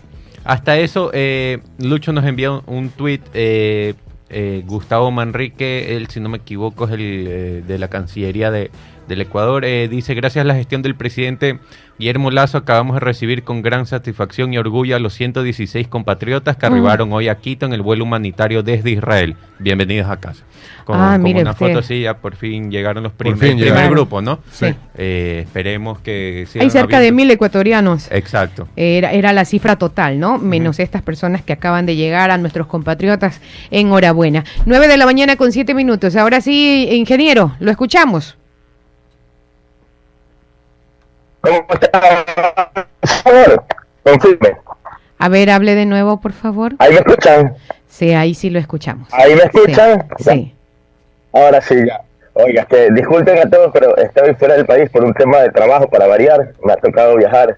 [0.43, 3.21] Hasta eso, eh, Lucho nos envió un, un tuit.
[3.33, 3.95] eh,
[4.29, 8.71] eh, Gustavo Manrique, él, si no me equivoco, es el de la Cancillería de,
[9.07, 9.65] del Ecuador.
[9.65, 11.59] eh, dice: Gracias a la gestión del presidente
[11.99, 16.69] Guillermo Lazo, acabamos de recibir con gran satisfacción y orgullo a los 116 compatriotas que
[16.69, 16.73] Mm.
[16.73, 19.35] arribaron hoy a Quito en el vuelo humanitario desde Israel.
[19.59, 20.43] Bienvenidos a casa.
[20.85, 21.65] Con, Ah, con mire una usted.
[21.67, 23.91] foto así, ya por fin llegaron los Por prim- fin el primer llegaron.
[23.91, 24.39] grupo, ¿no?
[24.51, 24.67] Sí.
[24.95, 28.09] Eh, esperemos que Hay cerca de mil ecuatorianos.
[28.11, 28.67] Exacto.
[28.75, 30.37] Era, era la cifra total, ¿no?
[30.37, 33.41] Menos estas personas que acaban de llegar a nuestros compatriotas.
[33.71, 34.43] Enhorabuena.
[34.65, 36.15] 9 de la mañana con 7 minutos.
[36.15, 38.37] Ahora sí, ingeniero, lo escuchamos.
[41.47, 42.71] ¿Cómo está?
[44.03, 44.57] Confirme.
[45.19, 46.73] A ver, hable de nuevo, por favor.
[46.79, 47.55] Ahí me escuchan.
[47.87, 49.09] Sí, ahí sí lo escuchamos.
[49.11, 50.07] Ahí me escuchan.
[50.19, 50.23] Sí.
[50.23, 50.55] sí.
[51.33, 52.01] Ahora sí, ya.
[52.33, 55.89] Oiga, que disculpen a todos, pero estoy fuera del país por un tema de trabajo
[55.89, 56.53] para variar.
[56.63, 57.57] Me ha tocado viajar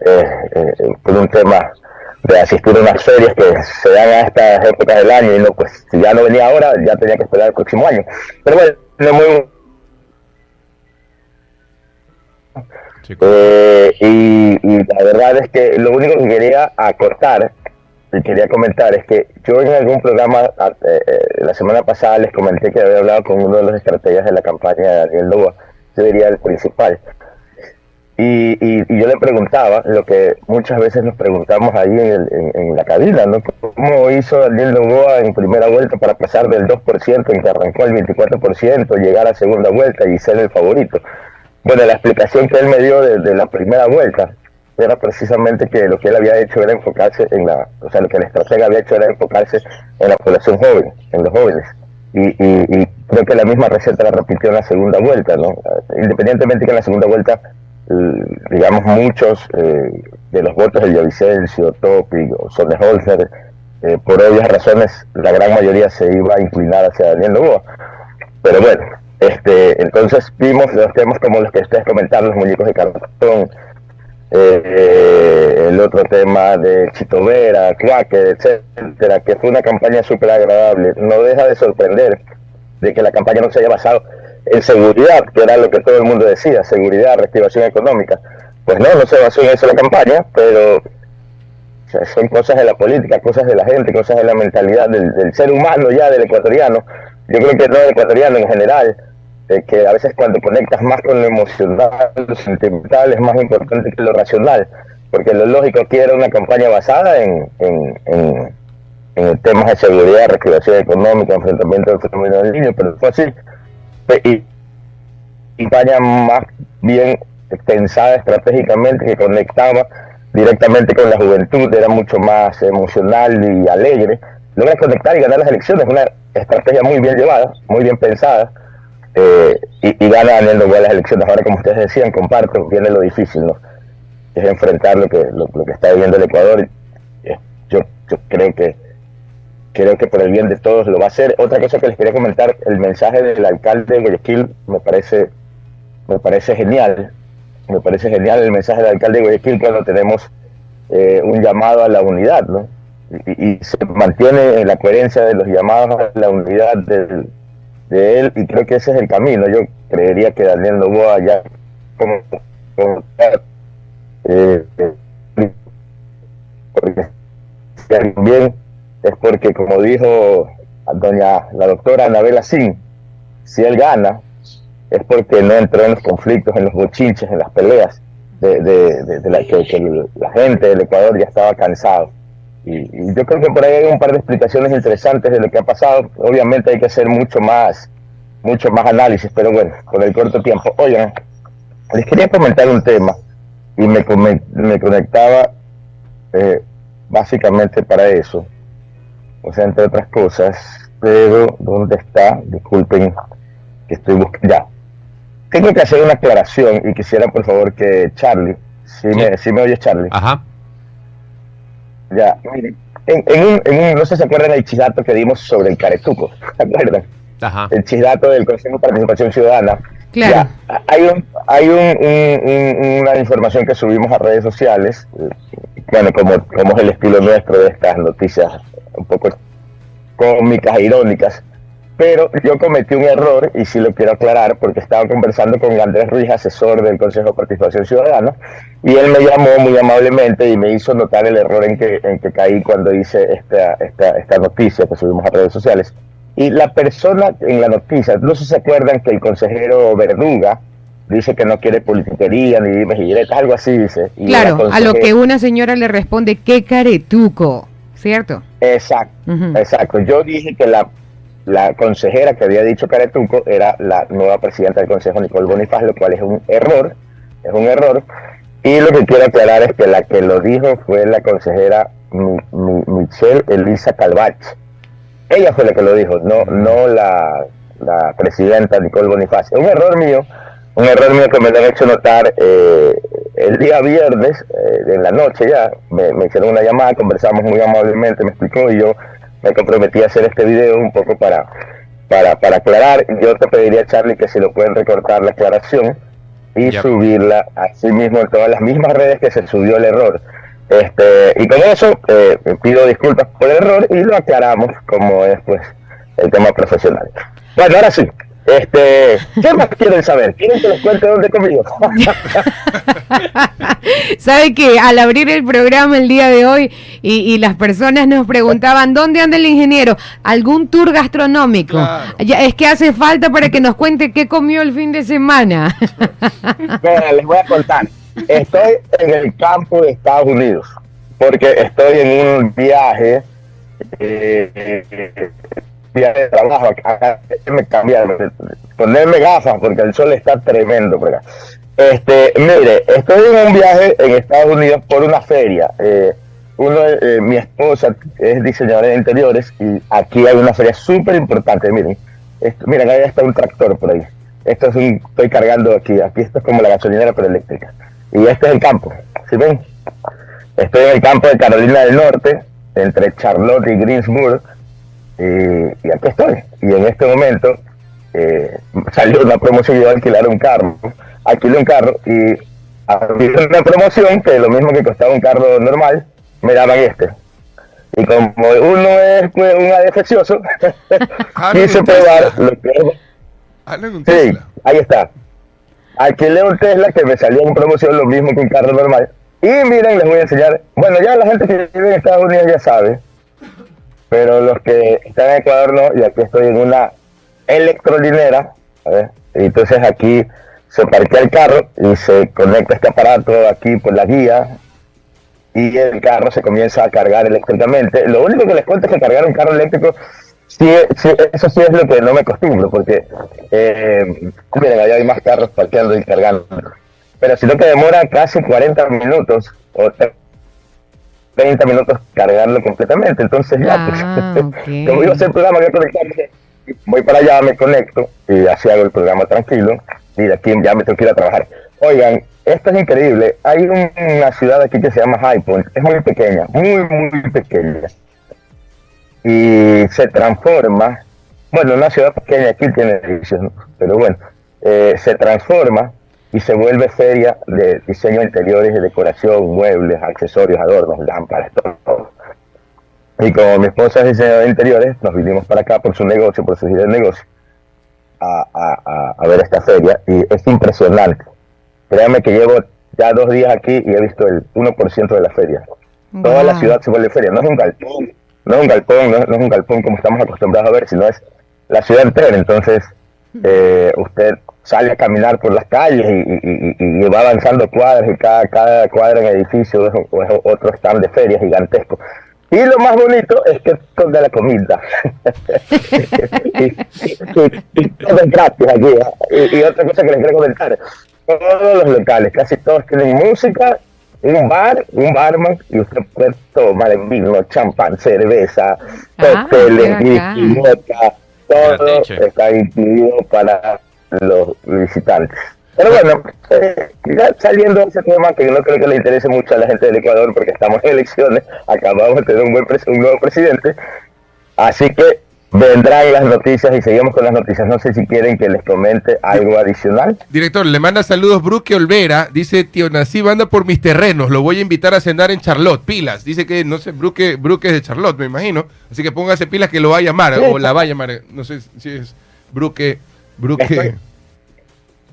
[0.00, 0.72] eh, eh,
[1.02, 1.72] por un tema
[2.24, 5.52] de asistir a unas ferias que se dan a estas épocas del año y no,
[5.52, 8.02] pues si ya no venía ahora, ya tenía que esperar el próximo año.
[8.42, 9.48] Pero bueno, no muy
[13.20, 17.52] Eh, y, la verdad es que lo único que quería acortar
[18.12, 22.32] y quería comentar es que yo en algún programa eh, eh, la semana pasada les
[22.32, 25.54] comenté que había hablado con uno de los estrategas de la campaña de Daniel Loa,
[25.96, 26.98] yo diría el principal.
[28.18, 32.74] Y, y, yo le preguntaba lo que muchas veces nos preguntamos ahí en, el- en
[32.74, 33.42] la cabina, ¿no?
[33.60, 37.92] ¿Cómo hizo Daniel Novoa en primera vuelta para pasar del 2% en que arrancó al
[37.92, 40.98] 24%, llegar a segunda vuelta y ser el favorito?
[41.66, 44.30] Bueno, la explicación que él me dio de, la primera vuelta
[44.78, 48.08] era precisamente que lo que él había hecho era enfocarse en la, o sea, lo
[48.08, 49.58] que el estratega había hecho era enfocarse
[49.98, 51.64] en la población joven, en los jóvenes.
[52.12, 55.56] Y, y, y creo que la misma receta la repitió en la segunda vuelta, ¿no?
[56.00, 57.40] Independientemente que en la segunda vuelta,
[58.48, 63.28] digamos, muchos eh, de los votos de Villavicencio, Topi o Sonneholzer,
[63.82, 67.62] eh, por obvias razones, la gran mayoría se iba a inclinar hacia Daniel Novoa.
[68.40, 68.84] Pero bueno,
[69.20, 73.50] este, entonces vimos los temas como los que ustedes comentaron, los muñecos de cartón,
[74.30, 80.92] eh, el otro tema de Chito Vera, etcétera, que fue una campaña súper agradable.
[80.96, 82.20] No deja de sorprender
[82.80, 84.02] de que la campaña no se haya basado
[84.46, 88.20] en seguridad, que era lo que todo el mundo decía, seguridad, reactivación económica.
[88.64, 90.82] Pues no, no se basó en eso la campaña, pero
[92.14, 95.50] son cosas de la política, cosas de la gente, cosas de la mentalidad del ser
[95.50, 96.84] humano ya, del ecuatoriano.
[97.28, 98.96] Yo creo que no del ecuatoriano en general,
[99.48, 103.90] eh, que a veces cuando conectas más con lo emocional, lo sentimental, es más importante
[103.92, 104.68] que lo racional,
[105.10, 108.52] porque lo lógico aquí era una campaña basada en, en, en,
[109.16, 113.24] en temas de seguridad, reactivación económica, enfrentamiento del fenómeno del niño, pero fue así.
[114.24, 114.44] Y
[115.64, 116.44] campaña más
[116.82, 117.18] bien
[117.64, 119.86] pensada estratégicamente, que conectaba
[120.32, 124.20] directamente con la juventud, era mucho más emocional y alegre.
[124.56, 126.04] Logra conectar y ganar las elecciones, una
[126.34, 128.50] estrategia muy bien llevada, muy bien pensada,
[129.14, 131.28] eh, y, y gana Daniel Novoa las elecciones.
[131.28, 133.56] Ahora, como ustedes decían, comparto, viene lo difícil, ¿no?
[134.34, 136.68] Es enfrentar lo que, lo, lo que está viviendo el Ecuador.
[137.24, 137.38] Eh,
[137.70, 137.80] Yo,
[138.10, 138.76] yo creo que
[139.72, 141.34] creo que por el bien de todos lo va a hacer.
[141.38, 145.28] Otra cosa que les quería comentar, el mensaje del alcalde de Guayaquil me parece,
[146.08, 147.12] me parece genial.
[147.68, 150.30] Me parece genial el mensaje del alcalde de Guayaquil cuando tenemos
[150.88, 152.68] eh, un llamado a la unidad, ¿no?
[153.26, 157.28] Y, y se mantiene en la coherencia de los llamados a la unidad del,
[157.88, 159.46] de él y creo que ese es el camino.
[159.48, 161.42] Yo creería que Daniel Novoa ya
[161.96, 162.20] como,
[162.74, 163.04] como
[164.24, 164.64] eh,
[167.76, 168.54] si alguien bien
[169.02, 170.48] es porque como dijo
[170.94, 172.76] doña la doctora Anabela Sin,
[173.44, 174.20] si él gana
[174.90, 178.00] es porque no entró en los conflictos, en los bochinches, en las peleas
[178.40, 182.10] de, de, de- de la que, que la gente del Ecuador ya estaba cansado.
[182.66, 185.58] Y, yo creo que por ahí hay un par de explicaciones interesantes de lo que
[185.58, 186.10] ha pasado.
[186.16, 187.88] Obviamente hay que hacer mucho más,
[188.42, 190.74] mucho más análisis, pero bueno, con el corto tiempo.
[190.76, 191.14] Oigan,
[191.94, 193.14] les quería comentar un tema
[193.76, 194.04] y me,
[194.52, 195.52] me conectaba
[196.32, 196.60] eh,
[197.08, 198.44] básicamente para eso.
[199.42, 202.40] O sea, entre otras cosas, pero ¿dónde está?
[202.44, 203.14] Disculpen
[203.86, 204.48] que estoy buscando.
[204.48, 204.66] Ya.
[205.50, 209.62] Tengo que hacer una aclaración y quisiera por favor que Charlie, si me, si me
[209.62, 210.08] oye Charlie.
[210.10, 210.42] Ajá.
[212.10, 212.76] Ya, miren,
[213.06, 215.70] en, en un, en un- no sé si se acuerdan del chisdato que dimos sobre
[215.70, 217.02] el caretuco, ¿se acuerdan?
[217.40, 217.68] Ajá.
[217.70, 219.78] El chisdato del Consejo de Participación Ciudadana.
[220.12, 220.48] Claro.
[220.68, 225.06] Ya, hay un, hay un, un- un- una información que subimos a redes sociales,
[225.92, 228.52] bueno, como, como es el estilo nuestro de estas noticias
[228.96, 229.28] un poco
[230.16, 231.42] cómicas e irónicas,
[231.96, 236.08] pero yo cometí un error y sí lo quiero aclarar porque estaba conversando con Andrés
[236.08, 238.34] Ruiz, asesor del Consejo de Participación Ciudadana,
[238.82, 242.18] y él me llamó muy amablemente y me hizo notar el error en que, en
[242.18, 245.94] que caí cuando hice esta, esta, esta noticia que subimos a redes sociales.
[246.36, 250.60] Y la persona en la noticia, no sé si se acuerdan que el consejero Verduga
[251.08, 254.10] dice que no quiere politiquería ni dimes y algo así dice.
[254.16, 258.42] Y Claro, a lo que una señora le responde, qué caretuco, ¿cierto?
[258.60, 259.32] Exacto.
[259.56, 260.00] Exacto.
[260.00, 260.88] Yo dije que la,
[261.46, 265.94] la consejera que había dicho Caretuco era la nueva presidenta del Consejo, Nicole Bonifaz, lo
[265.94, 266.94] cual es un error.
[267.42, 268.02] Es un error.
[268.62, 272.36] Y lo que quiero aclarar es que la que lo dijo fue la consejera Mi-
[272.52, 274.36] Mi- Michelle Elisa Calvach.
[275.28, 277.46] Ella fue la que lo dijo, no, no la,
[277.80, 279.52] la presidenta Nicole Bonifaz.
[279.52, 280.26] Es un error mío,
[280.74, 282.94] un error mío que me lo han hecho notar eh,
[283.36, 287.60] el día viernes, eh, en la noche ya, me, me hicieron una llamada, conversamos muy
[287.60, 288.94] amablemente, me explicó y yo
[289.46, 291.46] me comprometí a hacer este video un poco para,
[292.08, 295.96] para, para aclarar, yo te pediría, Charlie, que si lo pueden recortar la aclaración
[296.54, 296.82] y Ya.
[296.82, 300.20] subirla así mismo en todas las mismas redes que se subió el error.
[300.68, 305.38] Este, y con eso eh, pido disculpas por el error y lo aclaramos como es
[305.44, 305.60] pues
[306.16, 307.08] el tema profesional.
[307.56, 308.10] Bueno, ahora sí.
[308.46, 310.34] Este, ¿Qué más quieren saber?
[310.34, 311.64] ¿Quieren que les cuente dónde conmigo?
[314.18, 316.72] Sabe que al abrir el programa el día de hoy
[317.02, 321.72] y, y las personas nos preguntaban dónde anda el ingeniero, algún tour gastronómico.
[321.72, 322.14] Claro.
[322.20, 325.76] Ya, es que hace falta para que nos cuente qué comió el fin de semana.
[326.82, 327.88] Mira, les voy a contar.
[328.28, 330.66] Estoy en el campo de Estados Unidos
[331.18, 333.22] porque estoy en un viaje,
[333.98, 335.32] eh, eh, viaje
[336.30, 336.68] trabajo.
[337.46, 338.32] Me cambiaron,
[338.76, 341.20] ponerme gafas porque el sol está tremendo por.
[341.76, 345.70] Este, mire, estoy en un viaje en Estados Unidos por una feria.
[345.78, 346.12] Eh,
[346.56, 351.70] uno, eh, mi esposa es diseñadora de interiores y aquí hay una feria súper importante.
[351.70, 351.98] Miren,
[352.40, 354.02] esto, miren, ahí está un tractor por ahí.
[354.46, 356.00] Esto es un, estoy cargando aquí.
[356.00, 357.74] Aquí esto es como la gasolinera pero eléctrica.
[358.12, 358.92] Y este es el campo.
[359.28, 359.60] ¿Sí ven?
[360.56, 362.40] Estoy en el campo de Carolina del Norte,
[362.74, 364.40] entre Charlotte y Greensboro.
[365.18, 366.42] Y, y aquí estoy.
[366.62, 367.58] Y en este momento
[368.14, 368.58] eh,
[368.92, 370.78] salió una promoción, yo alquilar un carro.
[371.24, 372.34] Alquilé un carro y
[373.48, 376.06] una promoción que lo mismo que costaba un carro normal,
[376.40, 377.10] me daban este.
[377.96, 380.40] Y como uno es un adefecioso,
[381.52, 382.96] quise probar lo que
[384.06, 385.10] Sí, ahí está.
[385.98, 389.10] Alquilé un Tesla que me salió en promoción lo mismo que un carro normal.
[389.42, 390.60] Y miren, les voy a enseñar.
[390.74, 392.98] Bueno, ya la gente que vive en Estados Unidos ya sabe.
[394.08, 396.00] Pero los que están en Ecuador no.
[396.00, 396.92] Y aquí estoy en una
[397.46, 398.52] electrolinera.
[399.34, 400.24] Entonces aquí
[400.68, 404.58] se parquea el carro y se conecta este aparato aquí por la guía.
[405.54, 408.06] Y el carro se comienza a cargar eléctricamente.
[408.06, 409.94] Lo único que les cuento es que cargar un carro eléctrico
[410.48, 413.04] Sí, sí, eso sí es lo que no me acostumbro, porque
[413.50, 416.46] eh, miren, allá hay más carros parqueando y cargando.
[417.18, 420.14] Pero si no que demora casi 40 minutos o 30
[421.66, 424.88] minutos cargarlo completamente, entonces ya, Ah, pues, ok.
[424.88, 426.30] como iba a hacer el programa, voy a conectarme,
[426.86, 429.78] voy para allá, me conecto y así hago el programa tranquilo
[430.16, 431.46] y de aquí ya me tengo que ir a trabajar.
[431.80, 435.82] Oigan, esto es increíble, hay un- una ciudad aquí que se llama High Point, es
[435.82, 437.88] muy pequeña, muy, muy pequeña
[439.24, 441.00] y se transforma,
[441.50, 443.52] bueno, una ciudad pequeña aquí tiene edificios, ¿no?
[443.78, 444.16] pero bueno,
[444.62, 445.92] eh, se transforma
[446.36, 451.50] y se vuelve feria de diseño de interiores, de decoración, muebles, accesorios, adornos, lámparas,
[451.84, 452.10] todo.
[453.20, 456.44] Y como mi esposa es diseñadora de interiores, nos vinimos para acá por su negocio,
[456.44, 457.24] por su idea de negocio,
[458.20, 461.24] a, a- a- ver esta feria y es impresionante.
[461.88, 462.54] Créanme que llevo
[462.98, 465.62] ya dos días aquí y he visto el 1% de la feria.
[466.22, 468.12] Toda la ciudad se vuelve feria, no es un galpón,
[468.44, 471.06] no es un galpón, no, no es un galpón como estamos acostumbrados a ver, sino
[471.08, 471.22] es
[471.68, 472.36] la ciudad entera.
[472.36, 472.84] Entonces,
[473.42, 474.34] eh, usted
[474.66, 478.46] sale a caminar por las calles y, y- y- y va avanzando cuadras y cada,
[478.48, 481.98] cada cuadra en edificio es, es otro stand de feria gigantesco.
[482.50, 483.78] Y lo más bonito es que es
[484.12, 484.80] de la comida.
[486.54, 488.86] y, y- y todo es gratis aquí.
[488.86, 489.48] ¿eh?
[489.52, 490.78] Y, y otra cosa que les quiero comentar.
[491.26, 493.78] Todos los locales, casi todos tienen música,
[494.22, 498.78] un bar, un barman, y usted puede tomar vino, champán, cerveza,
[499.18, 501.14] Ah, cócteles, vodka,
[501.48, 503.80] todo está incluido para
[504.10, 505.38] los visitantes.
[505.76, 506.88] Pero bueno, eh,
[507.38, 509.96] saliendo de ese tema que no creo que le interese mucho a la gente del
[509.96, 513.74] Ecuador porque estamos en elecciones, acabamos de tener un, buen un nuevo presidente,
[514.56, 515.20] así que
[515.52, 517.66] vendrán las noticias y seguimos con las noticias.
[517.66, 520.18] No sé si quieren que les comente algo adicional.
[520.30, 522.28] Director, le manda saludos Bruque Olvera.
[522.32, 524.30] Dice, tío Nasib anda por mis terrenos.
[524.30, 525.82] Lo voy a invitar a cenar en Charlotte.
[525.84, 526.24] Pilas.
[526.24, 528.66] Dice que, no sé, Bruque, Bruque es de Charlotte, me imagino.
[528.90, 530.38] Así que póngase pilas que lo va a llamar.
[530.38, 531.22] O la va a llamar.
[531.30, 532.14] No sé si es
[532.52, 532.98] Bruque.
[533.38, 533.94] Bruque.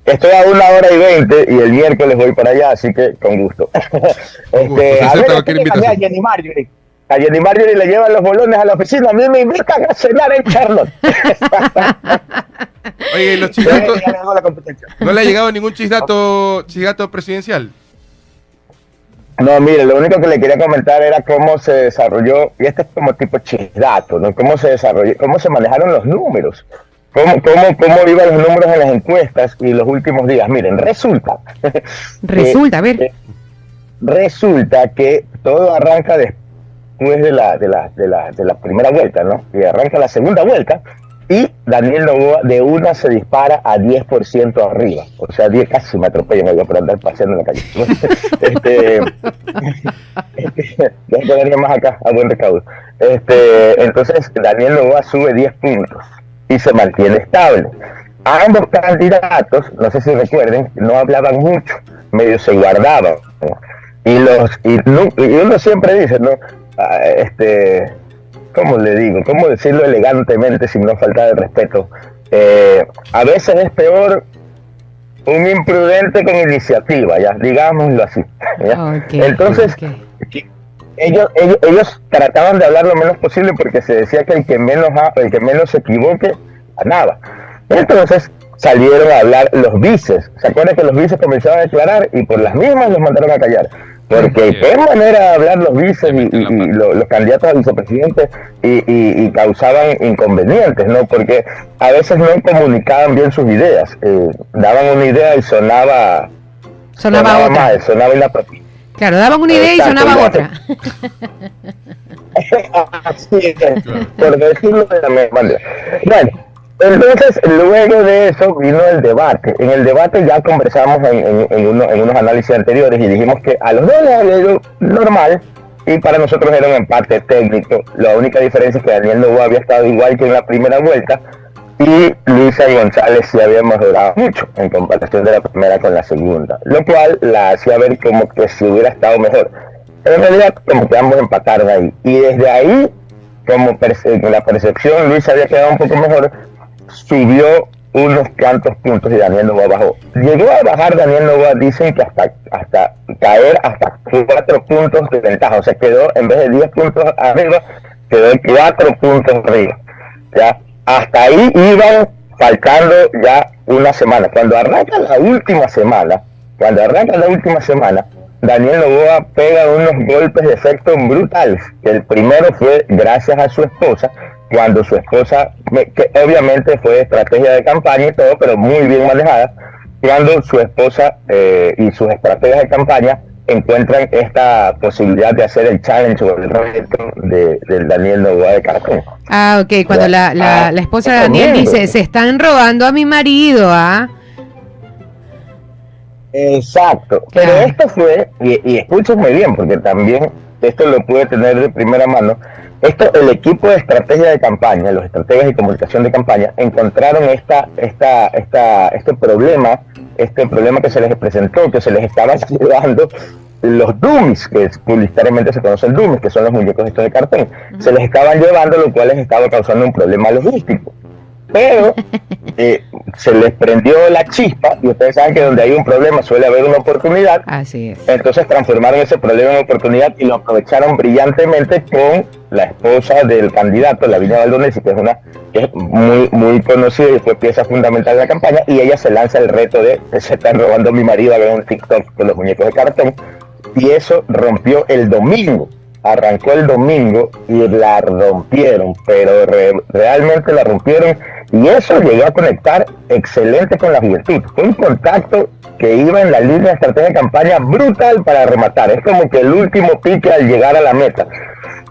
[0.06, 3.44] Estoy- a una hora y veinte y el miércoles voy para allá, así que con
[3.44, 3.70] gusto.
[4.52, 5.96] Con gusto, se a ver, a.
[5.96, 6.70] Jenny Marjorie.
[7.10, 9.94] A Jenny Marjorie le llevan los bolones a la oficina, a mí me invitan a
[9.94, 10.90] cenar en Charlotte.
[13.16, 13.52] Oye, ¿y los
[14.42, 14.88] competencia.
[15.00, 17.72] ¿No le ha llegado ningún chisgato, chisgato presidencial?
[19.40, 22.88] No, mire, lo único que le quería comentar era cómo se desarrolló, y este es
[22.94, 24.34] como tipo chisdato, ¿no?
[24.36, 26.66] Cómo se desarrolló, cómo se manejaron los números,
[27.14, 30.48] cómo, cómo, cómo iban los números en las encuestas y los últimos días.
[30.50, 31.38] Miren, resulta.
[32.24, 33.02] Resulta, a ver.
[33.02, 33.14] eh,
[34.02, 39.24] resulta que todo arranca después de la, de la, de la, de la primera vuelta,
[39.24, 39.44] ¿no?
[39.54, 40.82] Y arranca la segunda vuelta
[41.30, 45.04] y Daniel Novoa de una se dispara a 10% arriba.
[45.18, 47.64] O sea, 10 casi me atropellan oiga, por andar paseando en la calle.
[48.42, 49.00] este,
[51.08, 52.64] Deja que venga más acá, a buen recaudo.
[53.00, 56.04] Este, entonces, Daniel Novoa sube 10 puntos.
[56.50, 57.68] Y se mantiene estable.
[58.26, 61.76] Ambos candidatos, no sé si recuerden, no hablaban mucho,
[62.12, 63.16] medio se guardaban.
[64.06, 66.32] Y, los, y, y uno siempre dice, ¿no?
[66.78, 67.92] Ah, este,
[68.54, 69.20] ¿cómo le digo?
[69.26, 71.90] ¿Cómo decirlo elegantemente sin no faltar el respeto?
[72.32, 74.24] Eh, a veces es peor
[75.26, 78.24] un imprudente con iniciativa, ya, digámoslo así.
[79.12, 79.76] Entonces.
[80.98, 84.60] Ellos, ellos, ellos trataban de hablar lo menos posible porque se decía que el que
[84.60, 86.34] menos, ha- el que menos se equivoque
[86.78, 87.20] ganaba.
[87.70, 90.30] Entonces salieron a hablar los vices.
[90.40, 93.38] ¿Se acuerdan que los vices comenzaron a declarar y por las mismas los mandaron a
[93.40, 93.70] callar?
[94.08, 94.58] Porque Sí.
[94.62, 96.30] qué manera de hablar los vices y,
[96.74, 98.30] los candidatos a vicepresidente
[98.62, 101.06] y, y- y causaban inconvenientes, ¿no?
[101.08, 101.44] Porque
[101.80, 103.98] a veces no comunicaban bien sus ideas.
[104.02, 106.30] Eh, daban una idea y sonaba,
[106.96, 107.50] Sonaba otra.
[107.50, 108.63] mal, sonaba inapropiado.
[108.98, 110.26] Claro, daban una idea y sonaba ya.
[110.28, 110.52] otra.
[113.04, 113.56] Así es,
[114.18, 115.60] por decirlo de la misma manera.
[116.06, 116.30] Bueno,
[116.80, 119.56] entonces luego de eso vino el debate.
[119.60, 123.36] En el debate ya conversamos en, en- en uno- en unos análisis anteriores y dijimos
[123.44, 125.42] que a los dos les había ido normal
[125.86, 127.84] y para nosotros era un empate técnico.
[127.98, 131.20] La única diferencia es que Daniel Novoa había estado igual que en la primera vuelta
[131.80, 136.60] y Luisa González sí había mejorado mucho en comparación de la primera con la segunda,
[136.64, 139.50] lo cual la hacía ver como que si hubiera estado mejor.
[140.06, 141.94] En realidad como que ambos empataron ahí.
[142.04, 142.92] Y desde ahí,
[143.48, 146.32] como perce- la percepción, Luis había quedado un poco mejor,
[146.88, 149.96] subió unos cuantos puntos y Daniel Novoa bajó.
[150.16, 155.58] Llegó a bajar Daniel Novoa, dicen que hasta, hasta caer hasta cuatro puntos de ventaja.
[155.58, 157.62] O sea, quedó en vez de 10 puntos arriba,
[158.10, 159.78] quedó cuatro puntos arriba.
[160.36, 160.58] ¿ya?
[160.86, 164.30] Hasta ahí iban faltando ya una semana.
[164.30, 166.22] Cuando arranca la última semana,
[166.58, 168.06] cuando arranca la última semana,
[168.42, 171.64] Daniel Novoa pega unos golpes de efecto brutales.
[171.84, 174.12] El primero fue gracias a su esposa,
[174.52, 175.52] cuando su esposa,
[175.96, 179.54] que obviamente fue estrategia de campaña y todo, pero muy bien manejada,
[180.02, 185.82] cuando su esposa eh, y sus estrategias de campaña encuentran esta posibilidad de hacer el
[185.82, 189.04] challenge o el reto de, del Daniel Novoa de Caracol.
[189.28, 189.86] Ah, ok.
[189.86, 193.70] Cuando la, la, Ah, la esposa de Daniel dice, se están robando a mi marido,
[193.70, 194.08] ¿ah?
[196.32, 197.24] Exacto.
[197.34, 200.32] Pero esto fue, y, y escúchenme bien, porque también
[200.62, 202.38] esto lo pude tener de primera mano.
[202.82, 207.70] Esto, el equipo de estrategia de campaña, los estrategas de comunicación de campaña, encontraron esta,
[207.78, 209.82] esta, esta, este problema,
[210.18, 213.10] este problema que se les presentó, que se les estaba llevando
[213.62, 217.48] los dummies, que publicitariamente se conocen dummies, que son los muñecos estos de cartón,
[217.80, 220.94] se les estaban llevando, lo cual les estaba causando un problema logístico.
[221.54, 221.94] Pero
[222.58, 222.84] eh,
[223.16, 226.66] se les prendió la chispa, y ustedes saben que donde hay un problema suele haber
[226.66, 228.00] una oportunidad, Así es.
[228.10, 234.08] entonces transformaron ese problema en oportunidad y lo aprovecharon brillantemente con la esposa del candidato,
[234.08, 235.20] Lavinia Baldonesi, que es una
[235.54, 239.12] que es muy muy conocida y fue pieza fundamental de la campaña, y ella se
[239.12, 242.36] lanza el reto de se están robando mi marido a ver un TikTok con los
[242.36, 243.16] muñecos de cartón,
[243.76, 245.70] y eso rompió el domingo.
[246.04, 251.18] Arrancó el domingo y la rompieron, pero re- realmente la rompieron
[251.52, 254.42] y eso llegó a conectar excelente con la juventud.
[254.58, 258.92] Un contacto que iba en la línea de estrategia de campaña brutal para rematar.
[258.92, 261.28] Es como que el último pique al llegar a la meta.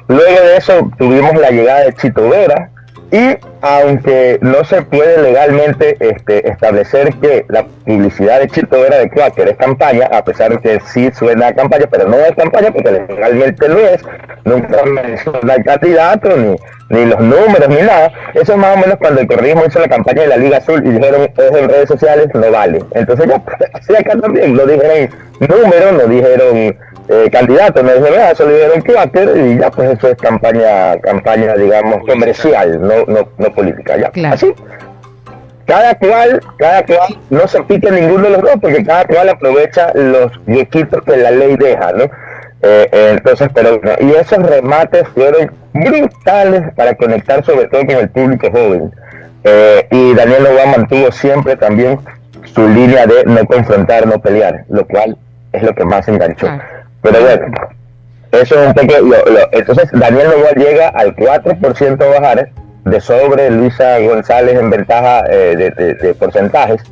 [0.08, 2.70] Luego de eso tuvimos la llegada de Chito Vera
[3.12, 9.10] y aunque no se puede legalmente este, establecer que la publicidad de Chito Vera de
[9.10, 12.72] Quaker es campaña, a pesar de que sí suena a campaña, pero no es campaña
[12.72, 14.02] porque legalmente lo es,
[14.46, 16.56] nunca menciona el candidato, ni,
[16.88, 18.10] ni los números, ni nada.
[18.32, 20.82] Eso es más o menos cuando el correísmo hizo la campaña de la Liga Azul
[20.82, 22.82] y dijeron, es en redes sociales, no vale.
[22.92, 23.42] Entonces ya,
[23.74, 26.76] así acá también, no dijeron números, no dijeron
[27.09, 31.55] eh, candidato, no dijeron nada, solo dijeron Quaker y ya pues eso es campaña, campaña
[31.55, 34.11] digamos comercial, no, no, no política, ya.
[34.11, 34.34] Claro.
[34.34, 34.55] Así
[35.66, 39.92] cada cual, cada cual no se pique ninguno de los dos, porque cada cual aprovecha
[39.94, 42.05] los huequitos que la ley deja, ¿no?
[42.05, 48.09] Eh, eh, entonces, pero y esos remates fueron brutales para conectar sobre todo con el
[48.11, 48.92] público joven.
[49.44, 51.98] Eh, y Daniel Novoa mantuvo siempre también
[52.44, 55.16] su línea de no confrontar, no pelear, lo cual
[55.53, 56.46] es lo que más enganchó.
[56.46, 56.81] Claro.
[57.03, 57.46] Pero bueno,
[58.32, 62.48] eso es un poco, lo- lo- entonces Daniel Novoa llega al 4% a bajar
[62.84, 66.82] de sobre Luisa González en ventaja eh, de, de- de porcentajes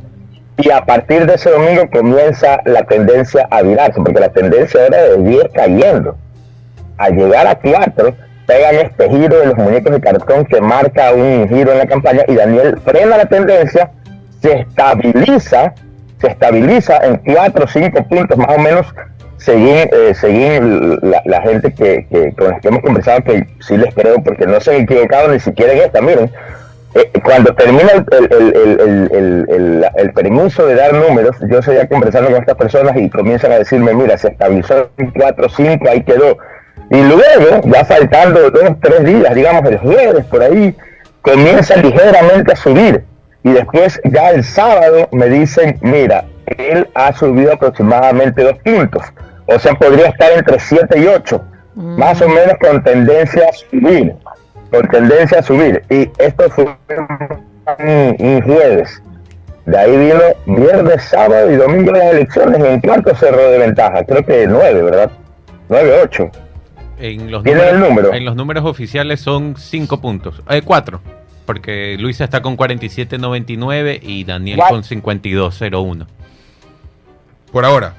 [0.58, 5.02] y a partir de ese domingo comienza la tendencia a virarse porque la tendencia era
[5.02, 6.16] de 10 cayendo.
[6.98, 8.14] Al llegar a 4
[8.46, 12.24] pegan este giro de los muñecos de cartón que marca un giro en la campaña
[12.28, 13.90] y Daniel frena la tendencia
[14.42, 15.72] se estabiliza
[16.20, 18.86] se estabiliza en 4 o 5 puntos más o menos
[19.40, 23.94] según, eh, la, la gente que, que- con la que hemos conversado, que sí les
[23.94, 26.30] creo, porque no se han equivocado ni siquiera en esta, miren,
[26.94, 28.04] eh, cuando termina el,
[29.10, 33.52] el- el- el permiso de dar números, yo seguía conversando con estas personas y comienzan
[33.52, 36.36] a decirme, mira, se estabilizó en 4 5, ahí quedó.
[36.90, 40.74] Y luego, ya faltando dos, tres días, digamos el jueves por ahí,
[41.22, 43.04] comienza ligeramente a subir.
[43.44, 49.02] Y después ya el sábado me dicen, mira, él ha subido aproximadamente dos puntos.
[49.54, 51.44] O sea, podría estar entre 7 y 8,
[51.74, 54.14] más o menos con tendencia a subir
[54.70, 55.82] con tendencia a subir.
[55.90, 59.02] Y esto fue un, un jueves.
[59.66, 62.60] De ahí vino viernes, sábado y domingo las elecciones.
[62.64, 64.04] ¿En cuánto cerró de ventaja?
[64.04, 65.10] Creo que nueve, ¿verdad?
[65.68, 66.30] Nueve, ocho.
[66.98, 68.12] En los, ¿Tiene el número?
[68.12, 70.42] en los números oficiales son 5 puntos.
[70.50, 71.00] Eh, 4.
[71.46, 74.68] Porque Luisa está con 47.99 y Daniel What?
[74.68, 76.06] con 52.01.
[77.50, 77.94] Por ahora.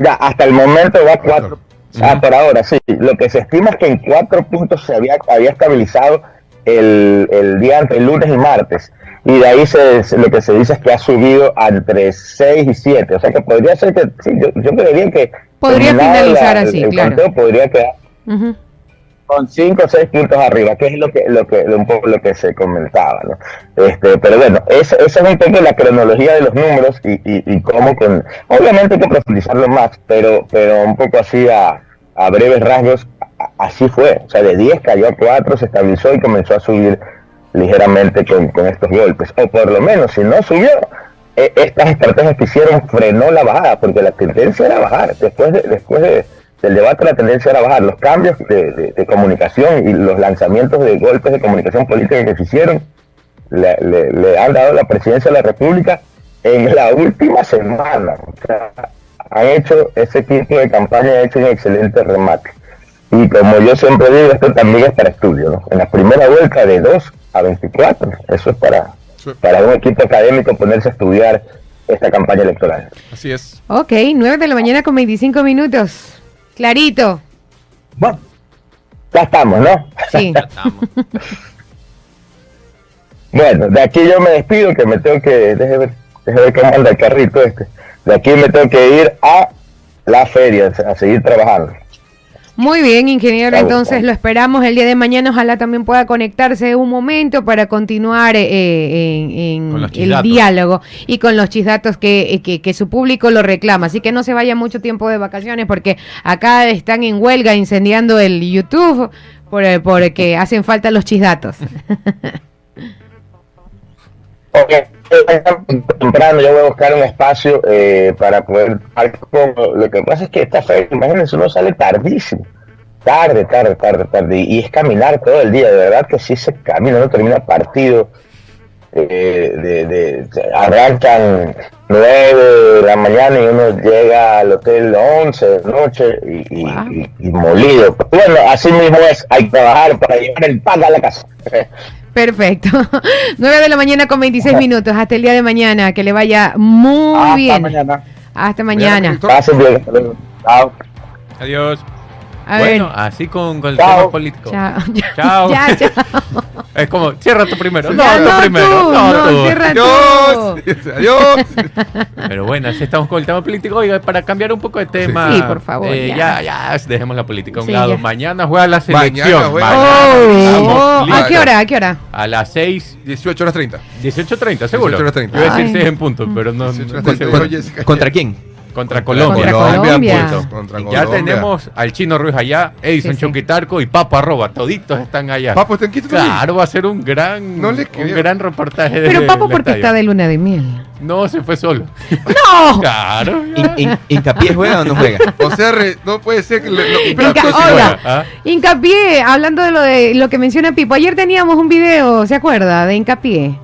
[0.00, 1.58] Ya, hasta el momento va cuatro.
[2.02, 2.78] Ah, por ahora, sí.
[2.86, 6.22] Lo que se estima es que en cuatro puntos se había, había estabilizado
[6.64, 8.92] el, el día entre lunes y martes.
[9.24, 12.74] Y de ahí se, lo que se dice es que ha subido entre 6 y
[12.74, 13.14] 7.
[13.14, 15.30] O sea que podría ser que, sí, yo, yo creería que...
[15.58, 17.16] Podría finalizar la- así, el claro.
[17.34, 17.92] podría quedar
[18.26, 18.56] Ujú.
[19.30, 22.20] Con 5 o 6 puntos arriba, que es lo que, lo que, un poco lo
[22.20, 23.84] que se comentaba, ¿no?
[23.86, 28.24] Este, pero bueno, esa es un poco la cronología de los números y, cómo con,
[28.48, 31.80] obviamente hay que profundizarlo más, pero, pero un poco así a,
[32.16, 33.06] a breves rasgos,
[33.58, 36.98] así fue, o sea, de 10 cayó a 4, se estabilizó y comenzó a subir
[37.52, 40.70] ligeramente con, con estos golpes, o por lo menos, si no subió,
[41.36, 45.62] eh, estas estrategias que hicieron frenó la bajada, porque la tendencia era bajar, después de,
[45.62, 46.24] después de,
[46.62, 50.84] del debate la tendencia era bajar, los cambios de, de- de comunicación y los lanzamientos
[50.84, 52.82] de golpes de comunicación política que se hicieron,
[53.50, 56.00] le, le- le han dado la presidencia de la República
[56.44, 58.14] en la última semana.
[58.26, 58.70] O sea,
[59.30, 62.50] han hecho, ese equipo de campaña ha hecho un excelente remate.
[63.12, 65.62] Y como yo siempre digo, esto también es para estudio, ¿no?
[65.70, 69.30] En la primera vuelta de 2 a 24, eso es para, Sí.
[69.40, 71.42] para un equipo académico ponerse a estudiar
[71.88, 72.88] esta campaña electoral.
[73.12, 73.60] Así es.
[73.66, 76.19] Ok, 9 de la mañana con 25 minutos.
[76.60, 77.22] Clarito.
[77.96, 78.18] Bueno,
[79.14, 79.88] ya estamos, ¿no?
[80.12, 80.34] Sí.
[83.32, 85.90] Bueno, de aquí yo me despido, que me tengo que, déjeme ver,
[86.26, 87.68] déjeme ver cómo anda el carrito este.
[88.04, 89.50] De aquí me tengo que ir a
[90.04, 91.72] la feria, a seguir trabajando.
[92.60, 93.56] Muy bien, ingeniero.
[93.56, 95.30] Entonces lo esperamos el día de mañana.
[95.30, 101.48] Ojalá también pueda conectarse un momento para continuar eh, en, el diálogo y con los
[101.48, 103.86] chisdatos que, eh, que, que su público lo reclama.
[103.86, 108.18] Así que no se vaya mucho tiempo de vacaciones porque acá están en huelga incendiando
[108.18, 109.08] el YouTube
[109.48, 111.56] por, eh, porque hacen falta los chisdatos.
[114.52, 114.72] Ok,
[115.98, 118.78] temprano yo voy a buscar un espacio eh, para poder
[119.30, 122.44] como lo que pasa es que esta feria, imagínense, uno sale tardísimo,
[123.04, 126.52] tarde, tarde, tarde, tarde, y es caminar todo el día, de verdad que sí se
[126.54, 128.08] camina, no termina partido,
[128.92, 131.54] eh, de, de- de- arrancan
[131.88, 134.92] 9 de la mañana y uno llega al hotel
[135.22, 136.90] 11 de la noche y, y- Wow.
[136.92, 137.96] y- y molido.
[138.10, 141.24] Bueno, así mismo es, hay que trabajar para llevar el pan a la casa.
[142.12, 142.68] Perfecto.
[143.38, 144.94] 9 de la mañana con 26 minutos.
[144.96, 145.92] Hasta el día de mañana.
[145.92, 147.62] Que le vaya muy Hasta bien.
[147.62, 148.02] mañana.
[148.34, 149.10] Hasta mañana.
[149.12, 149.30] Víctor.
[149.30, 149.76] Pasen bien.
[149.76, 150.14] hasta luego.
[150.42, 150.72] Chao.
[151.38, 151.80] Adiós.
[152.50, 152.98] A bueno, ver.
[152.98, 153.96] así con, con el Chao.
[153.98, 154.50] tema político.
[154.50, 154.78] Chao.
[155.16, 155.50] Chao.
[155.50, 155.90] Ya, chao.
[156.72, 157.92] Es como, cierra tú primero.
[157.92, 158.66] Ya, No, tú primero.
[158.68, 159.42] tú, No, no, tú.
[159.44, 159.80] cierra tú.
[159.80, 160.86] Adiós.
[160.96, 161.46] Adiós.
[162.28, 163.76] Pero bueno, así estamos con el tema político.
[163.76, 165.32] Oiga, para cambiar un poco de tema.
[165.34, 166.40] Sí, por favor, eh, ya.
[166.40, 166.76] ya.
[166.76, 167.90] ya, dejemos la política a un Sí, lado.
[167.90, 167.98] ya.
[167.98, 169.50] Mañana juega la Mañana selección.
[169.50, 169.74] juega.
[169.76, 171.58] Oh, oh, ¿A qué hora?
[171.58, 171.96] ¿A qué hora?
[172.12, 173.78] A las 6, 18 horas 30.
[174.02, 174.96] 18.30, seguro.
[174.98, 175.30] 18:30.
[175.32, 175.72] Yo iba a decir Ay.
[175.72, 176.66] 6 en punto, pero no.
[176.66, 176.98] no 18:30.
[176.98, 177.44] estoy seguro.
[177.44, 177.84] Dijo Jessica.
[177.84, 178.36] ¿Contra quién?
[178.72, 179.50] Contra Colombia.
[179.52, 180.26] Contra Colombia.
[180.50, 181.06] Contra ya Colombia.
[181.10, 183.20] tenemos al Chino Ruiz allá, Edison Sí, sí.
[183.26, 184.50] Choquitarco y Papo Arroba.
[184.50, 185.54] Toditos están allá.
[185.54, 186.26] Papo, ¿está en Quito también?
[186.32, 189.00] Claro, va a ser un gran, No le un gran reportaje.
[189.02, 190.86] Pero Papo, porque está de luna de miel.
[191.00, 191.86] No, se fue solo.
[192.10, 192.80] ¡No!
[192.80, 193.42] Claro.
[193.56, 195.18] In- in- ¿Hincapié juega o no juega?
[195.38, 196.70] O sea, re- no puede ser que...
[196.70, 197.48] le- no, Inca- sí
[198.04, 198.24] ¿ah?
[198.44, 200.94] Hincapié, hablando de lo de lo que menciona Pipo.
[200.94, 202.84] Ayer teníamos un video, ¿se acuerda?
[202.86, 203.58] De Hincapié.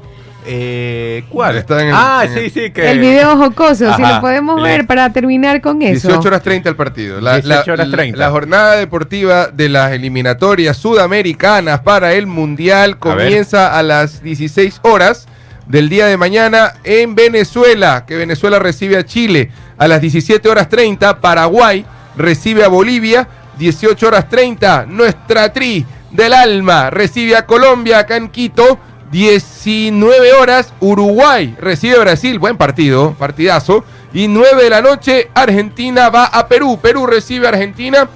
[0.49, 1.57] Eh, ¿Cuál?
[1.57, 2.71] Está en el- ah, en sí, sí.
[2.71, 2.91] Que...
[2.91, 6.09] El video jocoso, si Ajá, lo podemos le- ver para terminar con eso.
[6.09, 7.21] 18 horas 30 el partido.
[7.21, 8.19] La, 18 la- horas la- 30.
[8.19, 14.81] la jornada deportiva de las eliminatorias sudamericanas para el Mundial A comienza a, las 16
[14.83, 15.27] horas
[15.67, 19.51] del día de mañana en Venezuela, que Venezuela recibe a Chile.
[19.79, 21.85] A las 17 horas 30, Paraguay
[22.17, 23.27] recibe a Bolivia.
[23.59, 28.79] 18 horas 30, nuestra tri del alma recibe a Colombia acá en Quito.
[29.11, 32.39] 19 horas, Uruguay recibe a Brasil.
[32.39, 33.85] Buen partido, partidazo.
[34.13, 36.79] Y 9 de la noche, Argentina va a Perú.
[36.81, 38.09] Perú recibe a Argentina.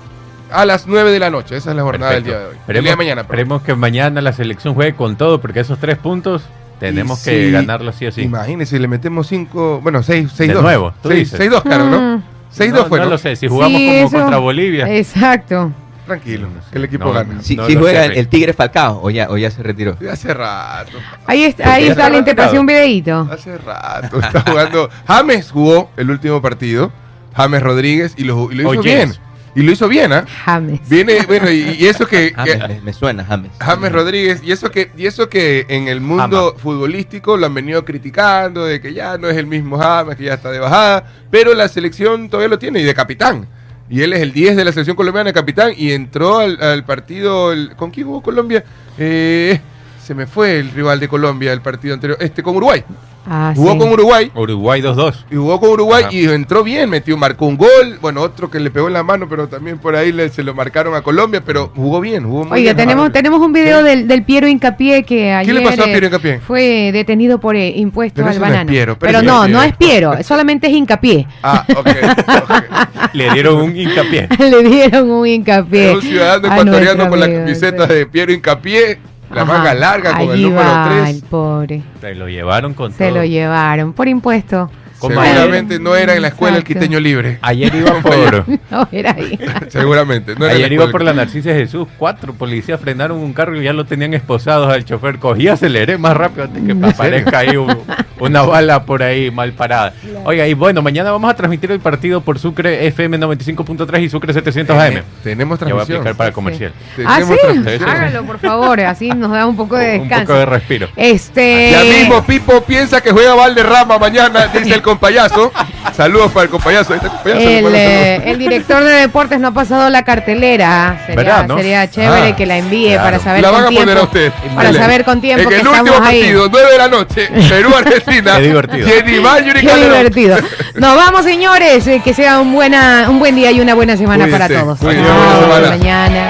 [0.52, 1.56] a las 9 de la noche.
[1.56, 2.56] Esa es la jornada del día de hoy.
[2.56, 5.96] Esperemos, día de mañana, esperemos que mañana la selección juegue con todo, porque esos tres
[5.96, 6.42] puntos
[6.80, 8.22] tenemos Y que si- ganarlos sí o sí.
[8.22, 10.62] Imagínense, le metemos 5, bueno, 6, 6, De 2.
[10.64, 11.36] nuevo, tú dices.
[11.38, 12.16] 6, 2, claro, ¿no?
[12.16, 12.22] Mm.
[12.50, 13.10] 6, no, 2 fue, no ¿no?
[13.12, 14.92] lo sé, si jugamos Sí, como eso- contra Bolivia.
[14.92, 15.70] Exacto.
[16.10, 17.40] Tranquilo, que el equipo No, gana.
[17.40, 19.96] Si, No si lo juega el, Tigre Falcao o ya, o ya se retiró.
[20.10, 23.28] Hace rato, Ahí está, ahí está, te pasé un videito.
[23.30, 24.18] hace rato.
[24.18, 24.90] Está jugando.
[25.06, 26.92] James jugó el último partido.
[27.36, 29.12] James Rodríguez y lo, y lo hizo bien.
[29.54, 30.24] Y lo hizo bien, ¿ah?
[30.44, 30.80] James.
[30.88, 33.50] Viene, bueno, y, y eso que, que- James, me, me suena James.
[33.60, 37.84] James Rodríguez, y eso que, y eso que en el mundo futbolístico lo han venido
[37.84, 41.54] criticando, de que ya no es el mismo James, que ya está de bajada, pero
[41.54, 43.48] la selección todavía lo tiene, y de capitán.
[43.90, 47.90] Y él es el 10 de la selección colombiana capitán, y entró al, partido, ¿con
[47.90, 48.64] quién jugó Colombia?
[48.96, 49.60] Eh,
[50.00, 52.84] se me fue el rival de Colombia, el partido anterior, este, con Uruguay.
[53.26, 53.78] Ah, Jugó sí.
[53.78, 55.14] con Uruguay, Uruguay 2-2.
[55.30, 56.12] y jugó con Uruguay Ajá.
[56.14, 59.28] y entró bien, metió, marcó un gol, bueno, otro que le pegó en la mano,
[59.28, 62.58] pero también por ahí le- se lo marcaron a Colombia, pero jugó bien, jugó muy
[62.60, 62.76] Oiga, bien.
[62.76, 66.06] tenemos, tenemos un video del, del Piero Hincapié que ayer le pasó a eh, Piero
[66.06, 66.40] Hincapié?
[66.40, 68.70] fue detenido por eh, impuestos Pero al eso no es banano.
[68.70, 70.12] Piero, pero pero no no, es no Piero.
[70.12, 71.26] es Piero, solamente es Hincapié.
[71.42, 73.10] Ah, ok, ok.
[73.12, 74.28] Le dieron un hincapié.
[74.38, 75.90] Le dieron un hincapié.
[75.90, 77.92] Es un ciudadano ecuatoriano con la camiseta sí.
[77.94, 78.98] de Piero Hincapié,
[79.30, 81.08] la Ajá, manga larga con el número va 3.
[81.10, 81.82] el pobre.
[82.00, 83.18] Se lo llevaron con Se todo.
[83.18, 84.70] lo llevaron por impuesto.
[85.00, 87.38] Seguramente no era en la escuela el quiteño libre.
[87.42, 89.38] Ayer iba por, No, era ahí.
[89.68, 90.34] Seguramente.
[90.36, 91.88] No era ayer la iba por la Narcisa Jesús.
[91.98, 95.18] Cuatro policías frenaron un carro y ya lo tenían esposados al chofer.
[95.18, 97.78] Cogí, aceleré más rápido antes que aparezca ahí un-
[98.18, 99.92] una bala por ahí mal parada.
[100.24, 104.32] Oiga, y bueno, mañana vamos a transmitir el partido por Sucre FM 95.3 y Sucre
[104.34, 104.90] 700 AM.
[104.94, 105.98] Tene- Tenemos Ya voy a transmisión.
[105.98, 106.72] aplicar para el comercial.
[107.06, 107.40] Ah, Tenemos sí.
[107.46, 107.88] transmisión.
[107.88, 108.80] Hágalo, por favor.
[108.80, 110.26] Así nos da un poco de Un descanso.
[110.26, 110.88] poco de respiro.
[110.96, 111.70] Este.
[111.70, 115.52] Ya mismo Pipo piensa que juega Valderrama mañana, dice el compayazo.
[115.96, 116.92] Saludos para el compayazo.
[116.92, 119.90] Ahí está el compayazo, le El, mando eh, el director de deportes no ha pasado
[119.90, 121.00] la cartelera.
[121.06, 121.56] Sería, ¿Verdad, no?
[121.56, 123.02] sería chévere Ah, que la envíe claro.
[123.04, 123.84] para saber La con van a tiempo.
[123.86, 124.32] poner a usted.
[124.54, 126.20] Para saber con tiempo En que el último estamos ahí.
[126.20, 128.36] partido, 9 de la noche, Perú-Argentina.
[128.36, 128.88] Qué divertido.
[128.88, 129.96] Jenny Mayuri Qué Calderón.
[129.98, 130.36] divertido.
[130.74, 131.86] Nos vamos, señores.
[131.86, 134.78] eh, Que sea un, buena, un buen día y una buena semana Cuídense, para todos.
[134.78, 135.68] cuídense, Chao, buena semana.
[135.70, 136.28] mañana.